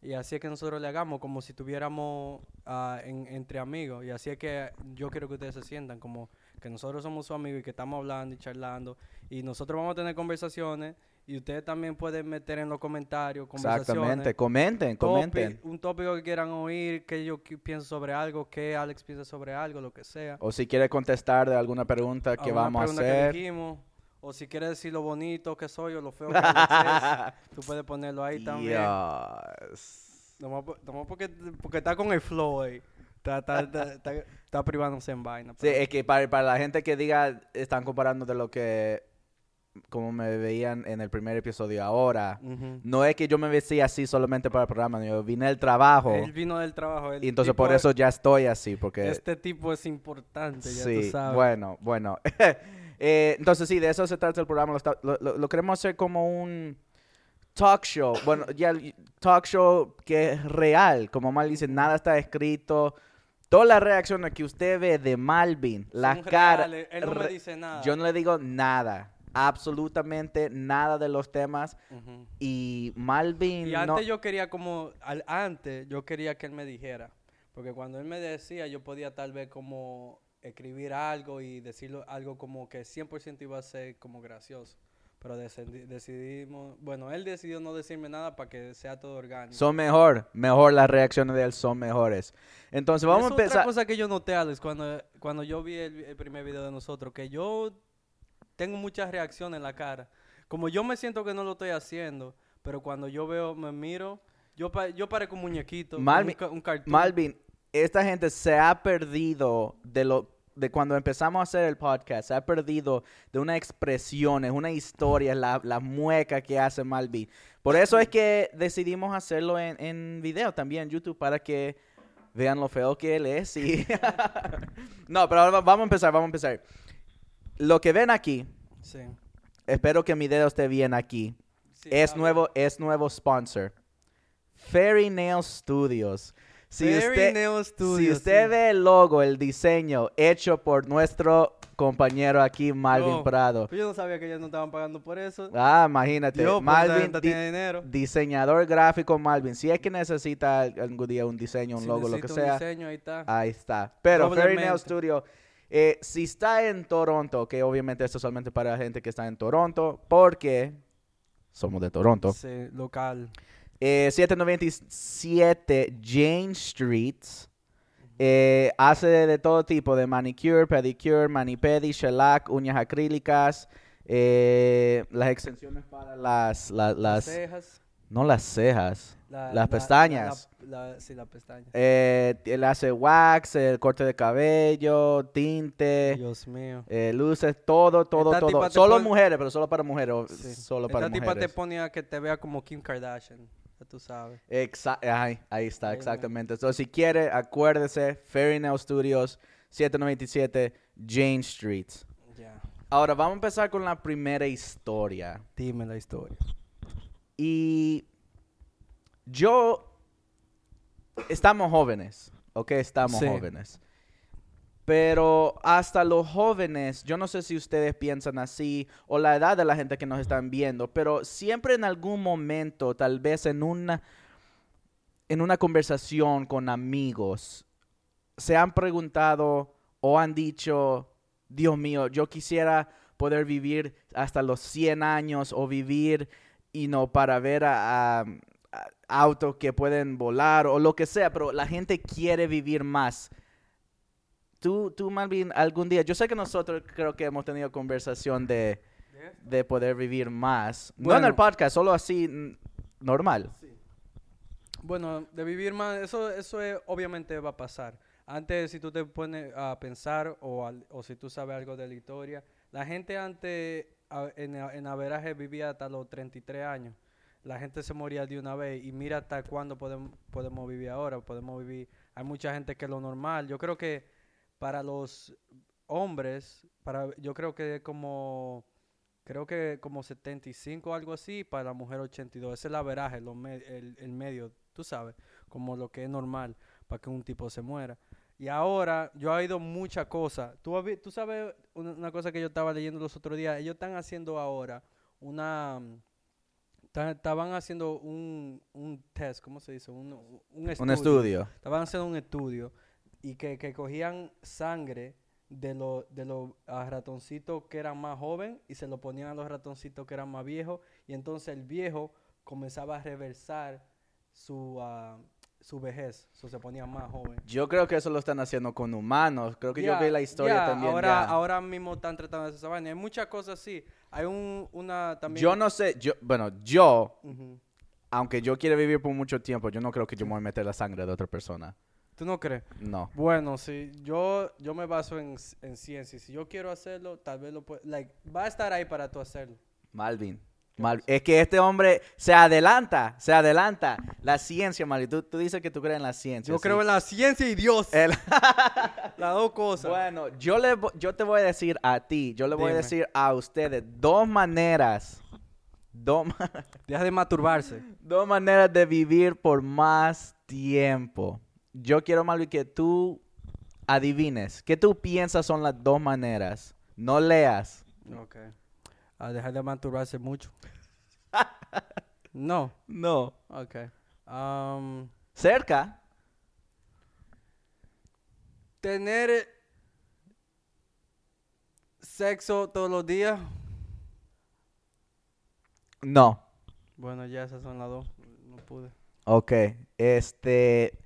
Y 0.00 0.12
así 0.12 0.36
es 0.36 0.40
que 0.40 0.48
nosotros 0.48 0.80
le 0.80 0.86
hagamos 0.86 1.18
como 1.18 1.42
si 1.42 1.52
tuviéramos 1.52 2.40
ah, 2.64 3.00
en- 3.04 3.26
entre 3.26 3.58
amigos. 3.58 4.04
Y 4.04 4.10
así 4.10 4.30
es 4.30 4.38
que 4.38 4.70
yo 4.94 5.10
quiero 5.10 5.26
que 5.26 5.34
ustedes 5.34 5.54
se 5.54 5.62
sientan 5.62 5.98
como 5.98 6.30
que 6.60 6.70
nosotros 6.70 7.02
somos 7.02 7.26
sus 7.26 7.34
amigos 7.34 7.60
y 7.60 7.62
que 7.64 7.70
estamos 7.70 7.98
hablando 7.98 8.34
y 8.34 8.38
charlando. 8.38 8.96
Y 9.28 9.42
nosotros 9.42 9.76
vamos 9.76 9.92
a 9.92 9.96
tener 9.96 10.14
conversaciones. 10.14 10.94
Y 11.26 11.36
ustedes 11.36 11.62
también 11.62 11.94
pueden 11.94 12.26
meter 12.26 12.58
en 12.60 12.70
los 12.70 12.78
comentarios 12.78 13.46
conversaciones. 13.48 13.88
Exactamente. 13.90 14.34
Comenten, 14.34 14.96
comenten. 14.96 15.60
un 15.62 15.78
tópico 15.78 16.14
que 16.14 16.22
quieran 16.22 16.48
oír, 16.50 17.04
que 17.04 17.22
yo 17.22 17.38
pienso 17.42 17.84
sobre 17.86 18.14
algo, 18.14 18.48
que 18.48 18.74
Alex 18.76 19.02
piensa 19.04 19.26
sobre 19.26 19.52
algo, 19.52 19.78
lo 19.82 19.90
que 19.92 20.04
sea. 20.04 20.38
O 20.40 20.50
si 20.52 20.66
quiere 20.66 20.88
contestar 20.88 21.50
de 21.50 21.56
alguna 21.56 21.84
pregunta 21.84 22.34
que 22.36 22.44
Alguna 22.44 22.62
vamos 22.62 22.82
a 22.92 22.94
que 22.94 23.00
hacer. 23.10 23.34
dijimos, 23.34 23.78
o 24.28 24.32
si 24.32 24.46
quieres 24.46 24.68
decir 24.70 24.92
lo 24.92 25.00
bonito 25.02 25.56
que 25.56 25.68
soy 25.68 25.94
o 25.94 26.00
lo 26.00 26.12
feo 26.12 26.28
que 26.28 26.38
es, 26.38 26.44
tú 27.54 27.62
puedes 27.66 27.82
ponerlo 27.84 28.22
ahí 28.24 28.44
también. 28.44 28.78
Yes. 29.70 30.36
Nomás, 30.38 30.64
nomás 30.84 31.06
porque, 31.06 31.28
porque 31.62 31.78
está 31.78 31.96
con 31.96 32.12
el 32.12 32.20
flow 32.20 32.60
ahí. 32.62 32.82
Está, 33.16 33.38
está, 33.38 33.60
está, 33.60 33.82
está, 33.94 34.12
está 34.12 34.62
privándose 34.64 35.10
en 35.12 35.22
vaina. 35.22 35.54
Sí, 35.58 35.68
es 35.68 35.88
que 35.88 36.04
para, 36.04 36.28
para 36.28 36.42
la 36.44 36.58
gente 36.58 36.82
que 36.82 36.96
diga, 36.96 37.40
están 37.54 37.84
comparando 37.84 38.24
de 38.26 38.34
lo 38.34 38.50
que, 38.50 39.02
como 39.88 40.12
me 40.12 40.36
veían 40.36 40.84
en 40.86 41.00
el 41.00 41.10
primer 41.10 41.36
episodio 41.36 41.82
ahora, 41.82 42.38
no 42.84 43.04
es 43.04 43.16
que 43.16 43.26
yo 43.28 43.38
me 43.38 43.48
vestía 43.48 43.86
así 43.86 44.06
solamente 44.06 44.50
para 44.50 44.62
el 44.62 44.68
programa, 44.68 45.04
yo 45.04 45.22
vine 45.24 45.46
del 45.46 45.58
trabajo 45.58 46.14
Él 46.14 46.32
vino 46.32 46.58
del 46.58 46.74
trabajo. 46.74 47.14
y 47.20 47.28
entonces 47.28 47.54
por 47.54 47.70
es- 47.70 47.76
eso 47.76 47.90
ya 47.92 48.08
estoy 48.08 48.46
así, 48.46 48.76
porque... 48.76 49.08
Este 49.08 49.36
tipo 49.36 49.72
es 49.72 49.84
importante, 49.86 50.68
ya 50.72 50.84
sí, 50.84 51.00
tú 51.02 51.10
sabes. 51.10 51.34
bueno, 51.34 51.78
bueno. 51.80 52.18
Eh, 52.98 53.36
entonces 53.38 53.68
sí, 53.68 53.78
de 53.78 53.88
eso 53.90 54.06
se 54.06 54.16
trata 54.18 54.40
el 54.40 54.46
programa, 54.46 54.72
lo, 54.72 54.76
está- 54.78 54.98
lo- 55.02 55.18
lo- 55.20 55.36
lo 55.38 55.48
queremos 55.48 55.78
hacer 55.78 55.94
como 55.96 56.42
un 56.42 56.76
talk 57.54 57.84
show, 57.84 58.14
bueno, 58.24 58.46
ya 58.52 58.70
el 58.70 58.94
talk 59.20 59.44
show 59.46 59.94
que 60.04 60.32
es 60.32 60.44
real, 60.44 61.10
como 61.10 61.32
Mal 61.32 61.48
dice, 61.48 61.66
nada 61.68 61.96
está 61.96 62.16
escrito. 62.18 62.94
Todas 63.48 63.66
las 63.66 63.82
reacciones 63.82 64.32
que 64.34 64.44
usted 64.44 64.78
ve 64.78 64.98
de 64.98 65.16
Malvin, 65.16 65.88
las 65.92 66.18
caras... 66.18 66.70
Él 66.90 67.04
no 67.06 67.14
me 67.14 67.28
dice 67.28 67.56
nada. 67.56 67.80
Yo 67.82 67.96
no 67.96 68.04
le 68.04 68.12
digo 68.12 68.36
nada, 68.38 69.10
absolutamente 69.32 70.50
nada 70.50 70.98
de 70.98 71.08
los 71.08 71.32
temas. 71.32 71.76
Y 72.38 72.92
Malvin 72.96 73.66
Y 73.68 73.72
no... 73.72 73.78
antes 73.80 74.06
yo 74.06 74.20
quería 74.20 74.50
como, 74.50 74.92
al, 75.00 75.24
antes 75.26 75.88
yo 75.88 76.04
quería 76.04 76.36
que 76.36 76.46
él 76.46 76.52
me 76.52 76.64
dijera, 76.64 77.10
porque 77.54 77.72
cuando 77.72 77.98
él 77.98 78.04
me 78.04 78.20
decía 78.20 78.66
yo 78.66 78.84
podía 78.84 79.14
tal 79.14 79.32
vez 79.32 79.48
como 79.48 80.20
escribir 80.42 80.92
algo 80.92 81.40
y 81.40 81.60
decirlo 81.60 82.04
algo 82.08 82.38
como 82.38 82.68
que 82.68 82.82
100% 82.82 83.42
iba 83.42 83.58
a 83.58 83.62
ser 83.62 83.96
como 83.98 84.20
gracioso. 84.20 84.76
Pero 85.20 85.36
decidi- 85.36 85.86
decidimos, 85.86 86.76
bueno, 86.80 87.10
él 87.10 87.24
decidió 87.24 87.58
no 87.58 87.74
decirme 87.74 88.08
nada 88.08 88.36
para 88.36 88.48
que 88.48 88.72
sea 88.74 89.00
todo 89.00 89.16
orgánico. 89.16 89.52
Son 89.54 89.74
mejor, 89.74 90.30
mejor 90.32 90.72
las 90.72 90.88
reacciones 90.88 91.34
de 91.34 91.42
él 91.42 91.52
son 91.52 91.76
mejores. 91.78 92.32
Entonces 92.70 93.04
vamos 93.04 93.24
a 93.24 93.26
es 93.26 93.32
otra 93.32 93.44
empezar... 93.44 93.64
cosa 93.64 93.84
que 93.84 93.96
yo 93.96 94.06
noté, 94.06 94.36
Alex, 94.36 94.60
cuando, 94.60 95.02
cuando 95.18 95.42
yo 95.42 95.60
vi 95.64 95.74
el, 95.74 96.04
el 96.04 96.14
primer 96.16 96.44
video 96.44 96.64
de 96.64 96.70
nosotros, 96.70 97.12
que 97.12 97.28
yo 97.28 97.72
tengo 98.54 98.76
muchas 98.76 99.10
reacciones 99.10 99.56
en 99.56 99.64
la 99.64 99.74
cara. 99.74 100.08
Como 100.46 100.68
yo 100.68 100.84
me 100.84 100.96
siento 100.96 101.24
que 101.24 101.34
no 101.34 101.42
lo 101.42 101.52
estoy 101.52 101.70
haciendo, 101.70 102.36
pero 102.62 102.80
cuando 102.80 103.08
yo 103.08 103.26
veo, 103.26 103.56
me 103.56 103.72
miro, 103.72 104.20
yo, 104.54 104.70
pa- 104.70 104.88
yo 104.90 105.08
parezco 105.08 105.34
un 105.34 105.40
muñequito, 105.42 105.98
Malvin- 105.98 106.36
un, 106.48 106.58
un. 106.58 106.82
Malvin, 106.86 107.36
esta 107.72 108.04
gente 108.04 108.30
se 108.30 108.58
ha 108.58 108.82
perdido 108.82 109.76
de 109.84 110.04
lo 110.04 110.30
de 110.54 110.70
cuando 110.72 110.96
empezamos 110.96 111.38
a 111.38 111.42
hacer 111.44 111.64
el 111.68 111.76
podcast, 111.76 112.26
se 112.28 112.34
ha 112.34 112.44
perdido 112.44 113.04
de 113.32 113.38
una 113.38 113.56
expresión, 113.56 114.44
es 114.44 114.50
una 114.50 114.72
historia, 114.72 115.32
la, 115.36 115.60
la 115.62 115.78
mueca 115.78 116.40
que 116.40 116.58
hace 116.58 116.82
Malvin. 116.82 117.28
Por 117.62 117.76
eso 117.76 117.96
es 117.96 118.08
que 118.08 118.50
decidimos 118.54 119.14
hacerlo 119.14 119.56
en, 119.56 119.76
en 119.80 120.20
video 120.20 120.52
también 120.52 120.82
en 120.84 120.90
YouTube 120.90 121.16
para 121.16 121.38
que 121.38 121.76
vean 122.34 122.58
lo 122.58 122.68
feo 122.68 122.98
que 122.98 123.14
él 123.14 123.26
es. 123.26 123.56
y- 123.56 123.86
no, 125.08 125.28
pero 125.28 125.42
ahora 125.42 125.52
va- 125.52 125.60
vamos 125.60 125.82
a 125.82 125.84
empezar, 125.84 126.12
vamos 126.12 126.24
a 126.24 126.26
empezar. 126.26 126.62
Lo 127.58 127.80
que 127.80 127.92
ven 127.92 128.10
aquí, 128.10 128.44
Sí. 128.82 128.98
espero 129.66 130.04
que 130.04 130.16
mi 130.16 130.26
dedo 130.26 130.48
esté 130.48 130.66
bien 130.66 130.92
aquí. 130.92 131.36
Sí, 131.74 131.88
es 131.92 132.16
nuevo, 132.16 132.48
es 132.56 132.80
nuevo 132.80 133.08
sponsor. 133.08 133.72
Fairy 134.56 135.08
Nail 135.10 135.42
Studios. 135.44 136.34
Si 136.70 136.84
Fairy 136.84 137.08
usted, 137.08 137.32
Nail 137.34 137.64
si 137.64 138.10
usted 138.10 138.42
sí. 138.44 138.48
ve 138.50 138.70
el 138.70 138.84
logo, 138.84 139.22
el 139.22 139.38
diseño 139.38 140.10
hecho 140.18 140.58
por 140.58 140.86
nuestro 140.86 141.56
compañero 141.76 142.42
aquí, 142.42 142.72
Malvin 142.74 143.16
Yo- 143.18 143.24
Prado. 143.24 143.68
Yo 143.70 143.86
no 143.88 143.94
sabía 143.94 144.18
que 144.18 144.26
ellos 144.26 144.38
no 144.40 144.46
estaban 144.46 144.70
pagando 144.70 145.00
por 145.02 145.18
eso. 145.18 145.48
Ah, 145.54 145.86
imagínate. 145.88 146.44
Pues, 146.44 146.60
Malvin, 146.62 147.12
di- 147.22 147.28
dinero. 147.32 147.82
diseñador 147.86 148.66
gráfico 148.66 149.18
Malvin. 149.18 149.54
Si 149.54 149.70
es 149.70 149.78
que 149.80 149.88
necesita 149.90 150.62
algún 150.62 151.06
día 151.06 151.24
un 151.24 151.36
diseño, 151.38 151.76
un 151.76 151.82
Si 151.82 151.88
logo, 151.88 152.06
lo 152.08 152.16
que 152.16 152.26
un 152.26 152.34
sea, 152.34 152.54
diseño, 152.58 152.88
ahí 152.88 152.96
está. 152.96 153.24
ahí 153.26 153.48
está. 153.50 153.94
Pero 154.02 154.30
Fairy 154.34 154.56
Nail. 154.56 154.78
Studio, 154.78 155.24
eh, 155.70 155.98
si 156.02 156.24
está 156.24 156.66
en 156.68 156.84
Toronto, 156.84 157.48
que 157.48 157.62
obviamente 157.62 158.04
esto 158.04 158.18
es 158.18 158.22
solamente 158.22 158.50
para 158.50 158.72
la 158.72 158.76
gente 158.76 159.00
que 159.00 159.08
está 159.08 159.26
en 159.26 159.36
Toronto, 159.38 160.00
porque 160.08 160.74
somos 161.52 161.80
de 161.80 161.90
Toronto. 161.90 162.32
Sí, 162.34 162.68
local. 162.72 163.30
Eh, 163.80 164.08
797 164.12 165.98
Jane 166.02 166.52
Street. 166.52 167.16
Eh, 168.18 168.72
hace 168.76 169.06
de, 169.06 169.38
todo 169.38 169.64
tipo, 169.64 169.94
de 169.94 170.06
manicure, 170.06 170.66
pedicure, 170.66 171.28
manipedi, 171.28 171.92
shellac, 171.92 172.50
uñas 172.50 172.76
acrílicas, 172.76 173.68
eh, 174.06 175.04
las 175.10 175.28
extensiones 175.28 175.84
para 175.84 176.16
las, 176.16 176.72
la- 176.72 176.94
las, 176.94 177.26
cejas. 177.26 177.80
no 178.10 178.24
las 178.24 178.42
cejas, 178.42 179.16
la- 179.30 179.46
las 179.46 179.54
la- 179.54 179.66
pestañas. 179.68 180.48
la- 180.62 180.88
la- 180.94 181.00
sí, 181.00 181.14
las 181.14 181.28
pestañas. 181.28 181.68
Eh, 181.72 182.34
él 182.46 182.64
hace 182.64 182.90
wax, 182.90 183.54
el 183.54 183.78
corte 183.78 184.02
de 184.04 184.16
cabello, 184.16 185.24
tinte, 185.32 186.16
Dios 186.16 186.48
mío. 186.48 186.84
luces, 187.14 187.54
todo, 187.64 188.04
todo, 188.04 188.32
Esta 188.34 188.40
todo. 188.40 188.68
Solo 188.70 188.98
mujeres, 188.98 189.38
pero 189.38 189.48
solo 189.52 189.68
para 189.68 189.84
mujeres, 189.84 190.12
Sí. 190.30 190.54
solo 190.56 190.88
para 190.88 191.08
te 191.36 191.48
pone 191.48 191.78
a 191.78 191.88
que 191.92 192.02
te 192.02 192.18
vea 192.18 192.36
como 192.36 192.64
Kim 192.64 192.80
Kardashian. 192.82 193.48
Ya 193.78 193.84
tú 193.86 193.98
sabes. 194.00 194.40
Exa- 194.48 194.98
ahí, 195.02 195.38
ahí 195.50 195.66
está, 195.66 195.92
exactamente. 195.92 196.54
Entonces, 196.54 196.76
si 196.76 196.86
quiere, 196.86 197.30
acuérdese, 197.30 198.16
Fairy 198.26 198.58
Nail 198.58 198.78
Studios, 198.78 199.38
797 199.70 200.72
Jane 201.06 201.40
Street. 201.40 201.86
Ya. 202.36 202.60
Ahora, 202.90 203.14
vamos 203.14 203.32
a 203.32 203.34
empezar 203.34 203.70
con 203.70 203.84
la 203.84 204.02
primera 204.02 204.46
historia. 204.46 205.40
Dime 205.56 205.86
la 205.86 205.96
historia. 205.96 206.36
Y 207.36 208.04
yo, 209.26 209.84
estamos 211.28 211.70
jóvenes, 211.70 212.32
¿ok? 212.54 212.72
Estamos 212.72 213.20
Sí. 213.20 213.26
jóvenes. 213.28 213.80
Pero 214.88 215.60
hasta 215.64 216.02
los 216.02 216.26
jóvenes, 216.26 217.04
yo 217.04 217.18
no 217.18 217.28
sé 217.28 217.42
si 217.42 217.54
ustedes 217.54 217.94
piensan 217.94 218.38
así 218.38 218.88
o 219.06 219.18
la 219.18 219.36
edad 219.36 219.54
de 219.54 219.66
la 219.66 219.76
gente 219.76 219.98
que 219.98 220.06
nos 220.06 220.18
están 220.18 220.48
viendo, 220.48 220.88
pero 220.88 221.26
siempre 221.26 221.74
en 221.74 221.84
algún 221.84 222.22
momento, 222.22 222.96
tal 222.96 223.20
vez 223.20 223.44
en 223.44 223.62
una, 223.62 224.00
en 225.28 225.42
una 225.42 225.58
conversación 225.58 226.46
con 226.46 226.70
amigos, 226.70 227.66
se 228.38 228.56
han 228.56 228.72
preguntado 228.72 229.74
o 230.00 230.18
han 230.18 230.34
dicho, 230.34 231.12
Dios 231.50 231.76
mío, 231.76 232.06
yo 232.06 232.26
quisiera 232.30 232.88
poder 233.18 233.44
vivir 233.44 233.94
hasta 234.14 234.40
los 234.40 234.58
100 234.58 235.02
años 235.02 235.52
o 235.54 235.68
vivir 235.68 236.30
y 236.72 236.88
no 236.88 237.12
para 237.12 237.38
ver 237.40 237.64
a, 237.66 238.24
autos 239.06 239.56
que 239.56 239.74
pueden 239.74 240.16
volar 240.16 240.66
o 240.66 240.78
lo 240.78 240.96
que 240.96 241.04
sea, 241.04 241.30
pero 241.30 241.52
la 241.52 241.66
gente 241.66 242.00
quiere 242.00 242.46
vivir 242.46 242.84
más. 242.84 243.28
Tú, 244.60 244.90
tú 244.90 245.10
Malvin, 245.10 245.52
algún 245.54 245.88
día, 245.88 246.02
yo 246.02 246.14
sé 246.14 246.26
que 246.26 246.34
nosotros 246.34 246.82
creo 246.94 247.14
que 247.14 247.24
hemos 247.24 247.44
tenido 247.44 247.70
conversación 247.70 248.46
de, 248.46 248.80
de 249.42 249.64
poder 249.64 249.94
vivir 249.94 250.30
más. 250.30 250.92
no 250.96 251.10
en 251.12 251.16
el 251.24 251.32
Bueno. 251.32 251.36
podcast, 251.36 251.74
solo 251.74 251.92
así 251.92 252.56
normal. 253.00 253.54
Bueno, 254.82 255.26
de 255.32 255.44
vivir 255.44 255.72
más, 255.74 255.98
eso, 255.98 256.30
eso 256.30 256.60
es- 256.60 256.78
obviamente 256.86 257.38
va 257.40 257.50
a 257.50 257.56
pasar. 257.56 257.98
Antes, 258.26 258.70
si 258.70 258.78
tú 258.80 258.90
te 258.92 259.04
pones 259.04 259.52
a 259.56 259.78
pensar 259.80 260.36
o, 260.40 260.66
al- 260.66 260.84
o 260.90 261.02
si 261.02 261.16
tú 261.16 261.30
sabes 261.30 261.56
algo 261.56 261.76
de 261.76 261.88
la 261.88 261.94
historia, 261.94 262.44
la 262.70 262.84
gente 262.84 263.16
antes 263.18 263.86
a- 264.10 264.28
en, 264.36 264.54
en 264.56 264.86
averaje 264.86 265.34
vivía 265.34 265.70
hasta 265.70 265.88
los 265.88 266.08
33 266.08 266.64
años. 266.64 266.94
La 267.44 267.58
gente 267.58 267.82
se 267.82 267.94
moría 267.94 268.26
de 268.26 268.38
una 268.38 268.54
vez 268.54 268.84
y 268.84 268.92
mira 268.92 269.18
hasta 269.18 269.42
cuándo 269.42 269.76
podemos, 269.78 270.10
podemos 270.30 270.68
vivir 270.68 270.90
ahora. 270.90 271.20
Podemos 271.20 271.64
vivir, 271.64 271.88
hay 272.14 272.24
mucha 272.24 272.52
gente 272.52 272.76
que 272.76 272.84
es 272.84 272.90
lo 272.90 273.00
normal. 273.00 273.46
Yo 273.48 273.56
creo 273.58 273.76
que 273.78 274.04
para 274.58 274.82
los 274.82 275.34
hombres, 275.86 276.66
para, 276.82 277.08
yo 277.16 277.34
creo 277.34 277.54
que 277.54 277.76
es 277.76 277.80
como, 277.82 278.64
creo 279.24 279.46
que 279.46 279.78
como 279.80 280.02
75 280.02 280.90
o 280.90 280.94
algo 280.94 281.12
así, 281.12 281.44
para 281.44 281.64
la 281.64 281.72
mujer 281.72 282.00
82. 282.00 282.52
Ese 282.54 282.68
es 282.68 282.70
el 282.70 282.74
averaje, 282.74 283.20
lo 283.20 283.34
me- 283.34 283.56
el, 283.56 283.96
el 283.98 284.12
medio, 284.12 284.52
tú 284.72 284.84
sabes, 284.84 285.14
como 285.48 285.76
lo 285.76 285.88
que 285.88 286.04
es 286.04 286.10
normal 286.10 286.56
para 286.86 287.00
que 287.00 287.10
un 287.10 287.22
tipo 287.22 287.48
se 287.50 287.62
muera. 287.62 287.98
Y 288.38 288.48
ahora 288.48 289.10
yo 289.14 289.32
he 289.32 289.36
oído 289.36 289.58
muchas 289.58 290.06
cosas. 290.06 290.56
¿Tú, 290.62 290.72
tú 291.02 291.10
sabes 291.10 291.54
una, 291.74 291.92
una 291.92 292.12
cosa 292.12 292.30
que 292.30 292.40
yo 292.40 292.46
estaba 292.46 292.72
leyendo 292.72 293.00
los 293.00 293.16
otros 293.16 293.36
días. 293.36 293.58
Ellos 293.58 293.74
están 293.74 293.96
haciendo 293.96 294.38
ahora 294.38 294.82
una... 295.18 295.80
ta- 296.92 297.10
Estaban 297.10 297.52
haciendo 297.52 297.98
un, 297.98 298.62
un 298.72 299.02
test, 299.12 299.42
¿cómo 299.42 299.58
se 299.58 299.72
dice? 299.72 299.90
Un, 299.90 300.12
un 300.12 300.42
Un 300.52 300.70
estudio. 300.70 301.48
Estaban 301.56 301.82
haciendo 301.82 302.06
un 302.06 302.16
estudio 302.16 302.72
y 303.22 303.36
que, 303.36 303.58
que 303.58 303.72
cogían 303.72 304.32
sangre 304.42 305.16
de 305.48 305.74
los 305.74 306.04
de 306.14 306.24
los 306.26 306.50
ah, 306.66 306.86
ratoncitos 306.90 307.64
que 307.64 307.78
eran 307.78 307.98
más 307.98 308.18
jóvenes 308.18 308.60
y 308.68 308.74
se 308.74 308.86
lo 308.86 309.00
ponían 309.00 309.28
a 309.28 309.34
los 309.34 309.48
ratoncitos 309.48 310.06
que 310.06 310.14
eran 310.14 310.28
más 310.28 310.44
viejos 310.44 310.80
y 311.06 311.14
entonces 311.14 311.48
el 311.48 311.62
viejo 311.62 312.12
comenzaba 312.44 312.96
a 312.96 313.02
reversar 313.02 313.82
su, 314.32 314.78
ah, 314.80 315.18
su 315.60 315.80
vejez, 315.80 316.28
so 316.32 316.48
se 316.48 316.58
ponía 316.58 316.86
más 316.86 317.10
joven. 317.10 317.36
Yo 317.44 317.68
creo 317.68 317.86
que 317.86 317.96
eso 317.96 318.08
lo 318.10 318.18
están 318.18 318.40
haciendo 318.40 318.72
con 318.72 318.94
humanos. 318.94 319.56
Creo 319.58 319.74
que 319.74 319.82
yo 319.82 319.98
vi 319.98 320.10
la 320.10 320.20
historia 320.20 320.64
también. 320.64 320.92
Ahora, 320.92 321.24
ahora 321.24 321.60
mismo 321.60 321.94
están 321.94 322.16
tratando 322.16 322.44
de 322.44 322.48
hacer 322.50 322.58
esa 322.58 322.68
vaina. 322.68 322.88
Hay 322.88 322.94
muchas 322.94 323.26
cosas 323.26 323.60
así. 323.60 323.84
Hay 324.10 324.24
un, 324.24 324.68
una 324.72 325.18
también... 325.20 325.42
Yo 325.42 325.56
no 325.56 325.68
sé, 325.68 325.96
yo, 325.98 326.12
bueno, 326.20 326.50
yo, 326.62 327.20
aunque 328.10 328.40
yo 328.40 328.56
quiera 328.56 328.76
vivir 328.76 329.02
por 329.02 329.12
mucho 329.12 329.40
tiempo, 329.42 329.68
yo 329.68 329.80
no 329.80 329.90
creo 329.90 330.06
que 330.06 330.16
yo 330.16 330.24
me 330.24 330.30
voy 330.30 330.38
a 330.38 330.42
meter 330.42 330.64
la 330.64 330.72
sangre 330.72 331.04
de 331.04 331.12
otra 331.12 331.26
persona. 331.26 331.76
¿Tú 332.18 332.24
no 332.24 332.40
crees? 332.40 332.64
No. 332.80 333.08
Bueno, 333.14 333.56
sí, 333.56 333.92
yo, 334.02 334.50
yo 334.58 334.74
me 334.74 334.86
baso 334.86 335.20
en, 335.20 335.36
en 335.62 335.76
ciencia. 335.76 336.18
Si 336.18 336.32
yo 336.32 336.48
quiero 336.48 336.68
hacerlo, 336.72 337.16
tal 337.16 337.38
vez 337.38 337.52
lo 337.52 337.62
pueda... 337.62 337.80
Like, 337.84 338.12
va 338.34 338.42
a 338.42 338.48
estar 338.48 338.72
ahí 338.72 338.84
para 338.84 339.08
tú 339.08 339.20
hacerlo. 339.20 339.56
Malvin. 339.92 340.40
Mal- 340.76 341.02
es 341.06 341.22
que 341.22 341.40
este 341.40 341.60
hombre 341.60 342.02
se 342.16 342.34
adelanta, 342.34 343.14
se 343.20 343.32
adelanta. 343.32 343.96
La 344.22 344.36
ciencia, 344.38 344.84
Malvin. 344.84 345.08
Tú, 345.08 345.22
tú 345.22 345.38
dices 345.38 345.60
que 345.62 345.70
tú 345.70 345.80
crees 345.80 345.96
en 345.96 346.02
la 346.02 346.12
ciencia. 346.12 346.50
Yo 346.52 346.58
¿sí? 346.58 346.62
creo 346.62 346.80
en 346.80 346.88
la 346.88 347.00
ciencia 347.00 347.48
y 347.48 347.54
Dios. 347.54 347.94
El- 347.94 348.10
Las 349.16 349.34
dos 349.34 349.52
cosas. 349.52 349.88
bueno, 349.88 350.26
yo, 350.40 350.58
le, 350.58 350.76
yo 350.96 351.14
te 351.14 351.22
voy 351.22 351.40
a 351.40 351.44
decir 351.44 351.78
a 351.84 352.00
ti, 352.00 352.34
yo 352.34 352.48
le 352.48 352.56
voy 352.56 352.72
a 352.72 352.74
decir 352.74 353.08
a 353.14 353.32
ustedes 353.32 353.84
dos 354.00 354.26
maneras, 354.26 355.20
dos, 355.92 356.26
Deja 356.88 357.04
de 357.04 357.10
masturbarse. 357.12 357.80
dos 358.00 358.26
maneras 358.26 358.72
de 358.72 358.86
vivir 358.86 359.36
por 359.36 359.62
más 359.62 360.34
tiempo. 360.46 361.40
Yo 361.80 362.02
quiero, 362.02 362.24
Malvin, 362.24 362.48
que 362.48 362.64
tú 362.64 363.20
adivines. 363.86 364.62
¿Qué 364.62 364.76
tú 364.76 365.00
piensas 365.00 365.46
son 365.46 365.62
las 365.62 365.82
dos 365.82 366.00
maneras? 366.00 366.74
No 366.96 367.20
leas. 367.20 367.84
Ok. 368.16 368.36
A 369.18 369.32
dejar 369.32 369.52
de 369.52 369.62
masturbarse 369.62 370.18
mucho. 370.18 370.50
no. 372.32 372.72
No. 372.86 373.34
Ok. 373.48 373.76
Um, 374.26 375.08
Cerca. 375.34 376.00
tener 378.80 379.48
sexo 382.00 382.68
todos 382.68 382.90
los 382.90 383.06
días. 383.06 383.38
No. 386.02 386.42
Bueno, 386.96 387.26
ya 387.26 387.44
esas 387.44 387.62
son 387.62 387.78
las 387.78 387.88
dos. 387.88 388.10
No 388.46 388.56
pude. 388.56 388.90
Ok, 389.24 389.52
este, 389.98 390.98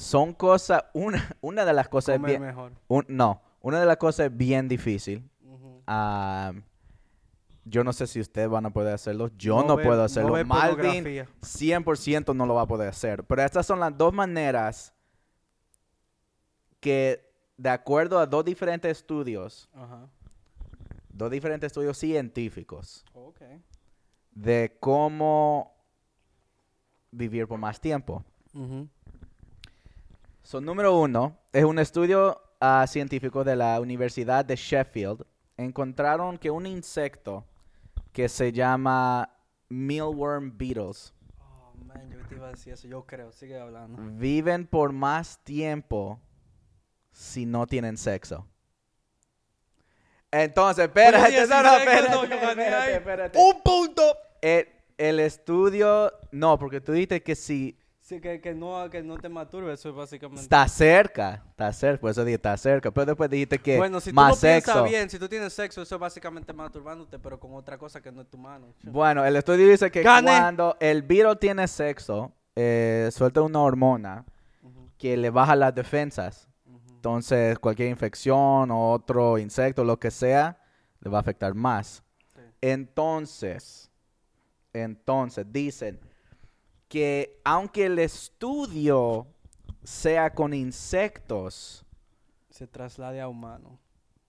son 0.00 0.32
cosas, 0.32 0.84
una, 0.94 1.36
una 1.42 1.64
de 1.66 1.72
las 1.74 1.88
cosas 1.88 2.14
es 2.14 2.20
Comer 2.20 2.30
bien, 2.38 2.42
mejor. 2.42 2.72
un- 2.88 3.04
no, 3.08 3.42
una 3.60 3.78
de 3.80 3.86
las 3.86 3.98
cosas 3.98 4.26
es 4.30 4.36
bien 4.36 4.66
difícil. 4.68 5.28
Yo 7.66 7.84
no 7.84 7.92
sé 7.92 8.06
si 8.06 8.18
ustedes 8.20 8.48
van 8.48 8.64
a 8.66 8.70
poder 8.72 8.94
hacerlo, 8.94 9.28
yo 9.36 9.56
No 9.60 9.68
no, 9.68 9.74
puedo 9.74 9.96
no 9.98 10.02
hacerlo. 10.04 10.32
ver 10.32 10.46
Malvin 10.46 10.76
pornografía. 11.04 11.28
100% 11.42 12.34
no 12.34 12.46
lo 12.46 12.54
va 12.54 12.62
a 12.62 12.66
poder 12.66 12.88
hacer, 12.88 13.22
pero 13.24 13.42
estas 13.42 13.66
son 13.66 13.78
las 13.78 13.96
dos 13.96 14.12
maneras 14.14 14.94
que, 16.80 17.30
de 17.58 17.68
acuerdo 17.68 18.18
a 18.18 18.26
dos 18.26 18.44
diferentes 18.44 18.90
estudios, 18.98 19.68
Ajá. 19.74 20.08
dos 21.10 21.30
diferentes 21.30 21.66
estudios 21.66 21.98
científicos, 21.98 23.04
Ok. 23.12 23.42
de 24.30 24.76
cómo 24.80 25.74
vivir 27.10 27.46
por 27.46 27.58
más 27.58 27.78
tiempo. 27.78 28.24
Ujú. 28.54 28.88
So, 30.50 30.60
número 30.60 30.98
uno, 30.98 31.38
es 31.52 31.62
un 31.62 31.78
estudio 31.78 32.42
ah, 32.58 32.84
científico 32.88 33.44
de 33.44 33.54
la 33.54 33.80
Universidad 33.80 34.44
de 34.44 34.56
Sheffield. 34.56 35.24
Encontraron 35.56 36.38
que 36.38 36.50
un 36.50 36.66
insecto 36.66 37.46
que 38.12 38.28
se 38.28 38.50
llama 38.50 39.32
mealworm 39.68 40.58
beetles 40.58 41.14
Oh, 41.38 41.72
man, 41.84 42.10
yo 42.10 42.26
te 42.26 42.34
iba 42.34 42.48
a 42.48 42.50
decir 42.50 42.72
eso. 42.72 42.88
Yo 42.88 43.06
creo. 43.06 43.30
Sigue 43.30 43.60
hablando. 43.60 43.96
viven 44.18 44.66
por 44.66 44.90
más 44.90 45.38
tiempo 45.44 46.18
si 47.12 47.46
no 47.46 47.64
tienen 47.68 47.96
sexo. 47.96 48.44
Entonces, 50.32 50.86
espérate, 50.86 51.46
no, 51.46 51.62
no, 51.62 51.76
espérate. 51.76 53.38
¡Un 53.38 53.62
punto! 53.62 54.02
El, 54.42 54.66
el 54.98 55.20
estudio, 55.20 56.12
no, 56.32 56.58
porque 56.58 56.80
tú 56.80 56.90
dijiste 56.90 57.22
que 57.22 57.36
si 57.36 57.79
Sí, 58.10 58.20
que, 58.20 58.40
que, 58.40 58.54
no, 58.54 58.90
que 58.90 59.04
no 59.04 59.18
te 59.18 59.28
masturbes. 59.28 59.78
Eso 59.78 59.90
es 59.90 59.94
básicamente. 59.94 60.42
está 60.42 60.66
cerca, 60.66 61.44
está 61.48 61.72
cerca, 61.72 62.00
por 62.00 62.10
eso 62.10 62.24
dije 62.24 62.34
está 62.34 62.56
cerca, 62.56 62.90
pero 62.90 63.06
después 63.06 63.30
dijiste 63.30 63.56
que 63.60 63.76
bueno, 63.76 64.00
si 64.00 64.10
tú 64.10 64.16
más 64.16 64.30
lo 64.30 64.34
sexo. 64.34 64.72
piensas 64.72 64.90
bien, 64.90 65.10
si 65.10 65.16
tú 65.20 65.28
tienes 65.28 65.52
sexo, 65.52 65.80
eso 65.80 65.94
es 65.94 66.00
básicamente 66.00 66.52
masturbándote, 66.52 67.20
pero 67.20 67.38
con 67.38 67.54
otra 67.54 67.78
cosa 67.78 68.00
que 68.02 68.10
no 68.10 68.22
es 68.22 68.28
tu 68.28 68.36
mano. 68.36 68.74
Bueno, 68.82 69.24
el 69.24 69.36
estudio 69.36 69.68
dice 69.68 69.92
que 69.92 70.02
Gané. 70.02 70.26
cuando 70.26 70.76
el 70.80 71.02
virus 71.02 71.38
tiene 71.38 71.68
sexo, 71.68 72.32
eh, 72.56 73.10
suelta 73.12 73.42
una 73.42 73.60
hormona 73.60 74.24
que 74.98 75.16
le 75.16 75.30
baja 75.30 75.54
las 75.54 75.72
defensas. 75.72 76.48
Entonces, 76.66 77.60
cualquier 77.60 77.90
infección 77.90 78.72
o 78.72 78.90
otro 78.90 79.38
insecto, 79.38 79.84
lo 79.84 80.00
que 80.00 80.10
sea, 80.10 80.58
le 80.98 81.10
va 81.10 81.18
a 81.18 81.20
afectar 81.20 81.54
más. 81.54 82.02
Sí. 82.34 82.40
Entonces, 82.60 83.88
entonces 84.72 85.46
dicen 85.48 86.09
que 86.90 87.40
aunque 87.44 87.86
el 87.86 88.00
estudio 88.00 89.28
sea 89.84 90.34
con 90.34 90.52
insectos, 90.52 91.86
Se 92.50 92.66
traslade 92.66 93.20
a 93.20 93.28
humano. 93.28 93.78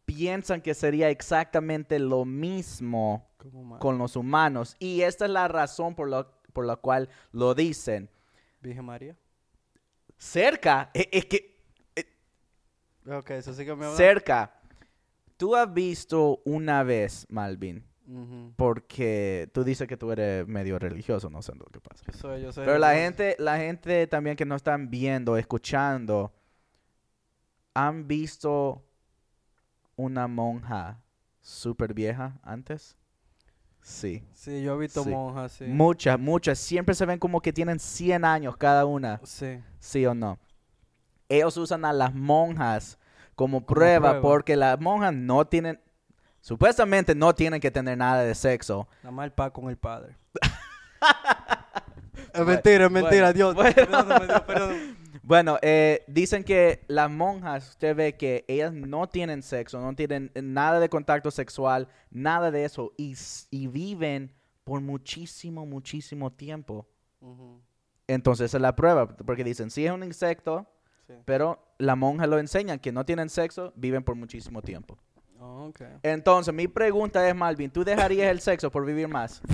piensan 0.05 0.61
que 0.61 0.73
sería 0.75 1.09
exactamente 1.09 1.97
lo 1.97 2.23
mismo 2.23 3.27
humano. 3.51 3.79
con 3.79 3.97
los 3.97 4.15
humanos. 4.15 4.75
Y 4.77 5.01
esta 5.01 5.25
es 5.25 5.31
la 5.31 5.47
razón 5.47 5.95
por, 5.95 6.07
lo- 6.07 6.31
por 6.53 6.65
la 6.67 6.75
cual 6.75 7.09
lo 7.31 7.55
dicen. 7.55 8.09
Virgen 8.61 8.85
María. 8.85 9.17
Cerca, 10.17 10.91
e- 10.93 11.09
es 11.11 11.25
que 11.25 11.51
Ok, 13.11 13.31
eso 13.31 13.55
sí 13.55 13.65
que 13.65 13.75
me 13.75 13.89
cerca. 13.95 14.53
Tú 15.35 15.55
has 15.55 15.73
visto 15.73 16.39
una 16.45 16.83
vez, 16.83 17.25
Malvin, 17.29 17.83
Porque 18.55 19.49
tú 19.53 19.63
dices 19.63 19.87
que 19.87 19.97
tú 19.97 20.11
eres 20.11 20.47
medio 20.47 20.77
religioso, 20.79 21.29
no 21.29 21.41
sé 21.41 21.53
lo 21.55 21.65
que 21.65 21.79
pasa. 21.79 22.03
Yo 22.11 22.13
soy, 22.17 22.41
yo 22.41 22.51
soy 22.51 22.65
Pero 22.65 22.77
la 22.77 22.93
gente, 22.93 23.35
la 23.39 23.57
gente 23.57 24.07
también 24.07 24.35
que 24.35 24.45
no 24.45 24.55
están 24.55 24.89
viendo, 24.89 25.37
escuchando, 25.37 26.33
¿han 27.73 28.07
visto 28.07 28.83
una 29.95 30.27
monja 30.27 31.01
súper 31.41 31.93
vieja 31.93 32.39
antes? 32.43 32.97
Sí. 33.81 34.23
Sí, 34.33 34.61
yo 34.61 34.75
he 34.75 34.79
visto 34.79 35.03
Sí. 35.03 35.09
monjas, 35.09 35.53
sí. 35.53 35.65
Muchas, 35.65 36.19
muchas. 36.19 36.59
Siempre 36.59 36.93
se 36.93 37.05
ven 37.05 37.17
como 37.17 37.41
que 37.41 37.51
tienen 37.51 37.79
100 37.79 38.23
años 38.25 38.55
cada 38.57 38.85
una. 38.85 39.19
Sí. 39.23 39.59
¿Sí 39.79 40.05
o 40.05 40.13
no? 40.13 40.37
Ellos 41.29 41.57
usan 41.57 41.85
a 41.85 41.93
las 41.93 42.13
monjas 42.13 42.99
como 43.35 43.65
prueba, 43.65 44.09
prueba. 44.11 44.21
porque 44.21 44.55
las 44.55 44.79
monjas 44.79 45.13
no 45.13 45.45
tienen, 45.47 45.79
supuestamente 46.41 47.15
no 47.15 47.33
tienen 47.33 47.61
que 47.61 47.71
tener 47.71 47.97
nada 47.97 48.23
de 48.23 48.35
sexo. 48.35 48.87
Nada 49.03 49.11
más 49.11 49.25
el 49.25 49.31
pa 49.31 49.51
con 49.51 49.69
el 49.69 49.77
padre. 49.77 50.17
es 52.33 52.45
mentira, 52.45 52.85
es 52.85 52.91
mentira, 52.91 53.31
bueno, 53.31 53.33
Dios. 53.33 53.55
bueno. 53.55 53.75
Perdóname, 53.75 54.27
Dios, 54.27 54.41
perdóname. 54.41 55.01
Bueno, 55.23 55.59
eh, 55.61 56.03
dicen 56.07 56.43
que 56.43 56.83
las 56.87 57.09
monjas, 57.09 57.69
usted 57.69 57.95
ve 57.95 58.17
que 58.17 58.43
ellas 58.47 58.73
no 58.73 59.07
tienen 59.07 59.43
sexo, 59.43 59.79
no 59.79 59.95
tienen 59.95 60.31
nada 60.35 60.79
de 60.79 60.89
contacto 60.89 61.31
sexual, 61.31 61.87
nada 62.09 62.51
de 62.51 62.65
eso, 62.65 62.91
y, 62.97 63.15
viven 63.67 64.33
por 64.63 64.81
muchísimo, 64.81 65.65
muchísimo 65.65 66.33
tiempo. 66.33 66.87
Entonces 68.07 68.45
esa 68.45 68.57
es 68.57 68.61
la 68.61 68.75
prueba, 68.75 69.15
porque 69.15 69.43
dicen, 69.43 69.69
sí 69.69 69.85
es 69.85 69.91
un 69.91 70.03
insecto, 70.03 70.67
sí. 71.07 71.13
pero 71.23 71.63
la 71.77 71.95
monja 71.95 72.27
lo 72.27 72.39
enseñan, 72.39 72.79
que 72.79 72.91
no 72.91 73.05
tienen 73.05 73.29
sexo, 73.29 73.71
viven 73.75 74.03
por 74.03 74.15
muchísimo 74.15 74.61
tiempo. 74.61 74.97
Oh. 75.43 75.71
Entonces, 76.03 76.53
mi 76.53 76.67
pregunta 76.67 77.27
es, 77.27 77.33
Malvin, 77.33 77.71
¿tú 77.71 77.83
dejarías 77.83 78.29
el 78.29 78.41
sexo 78.41 78.69
por 78.69 78.85
vivir 78.85 79.07
más? 79.07 79.41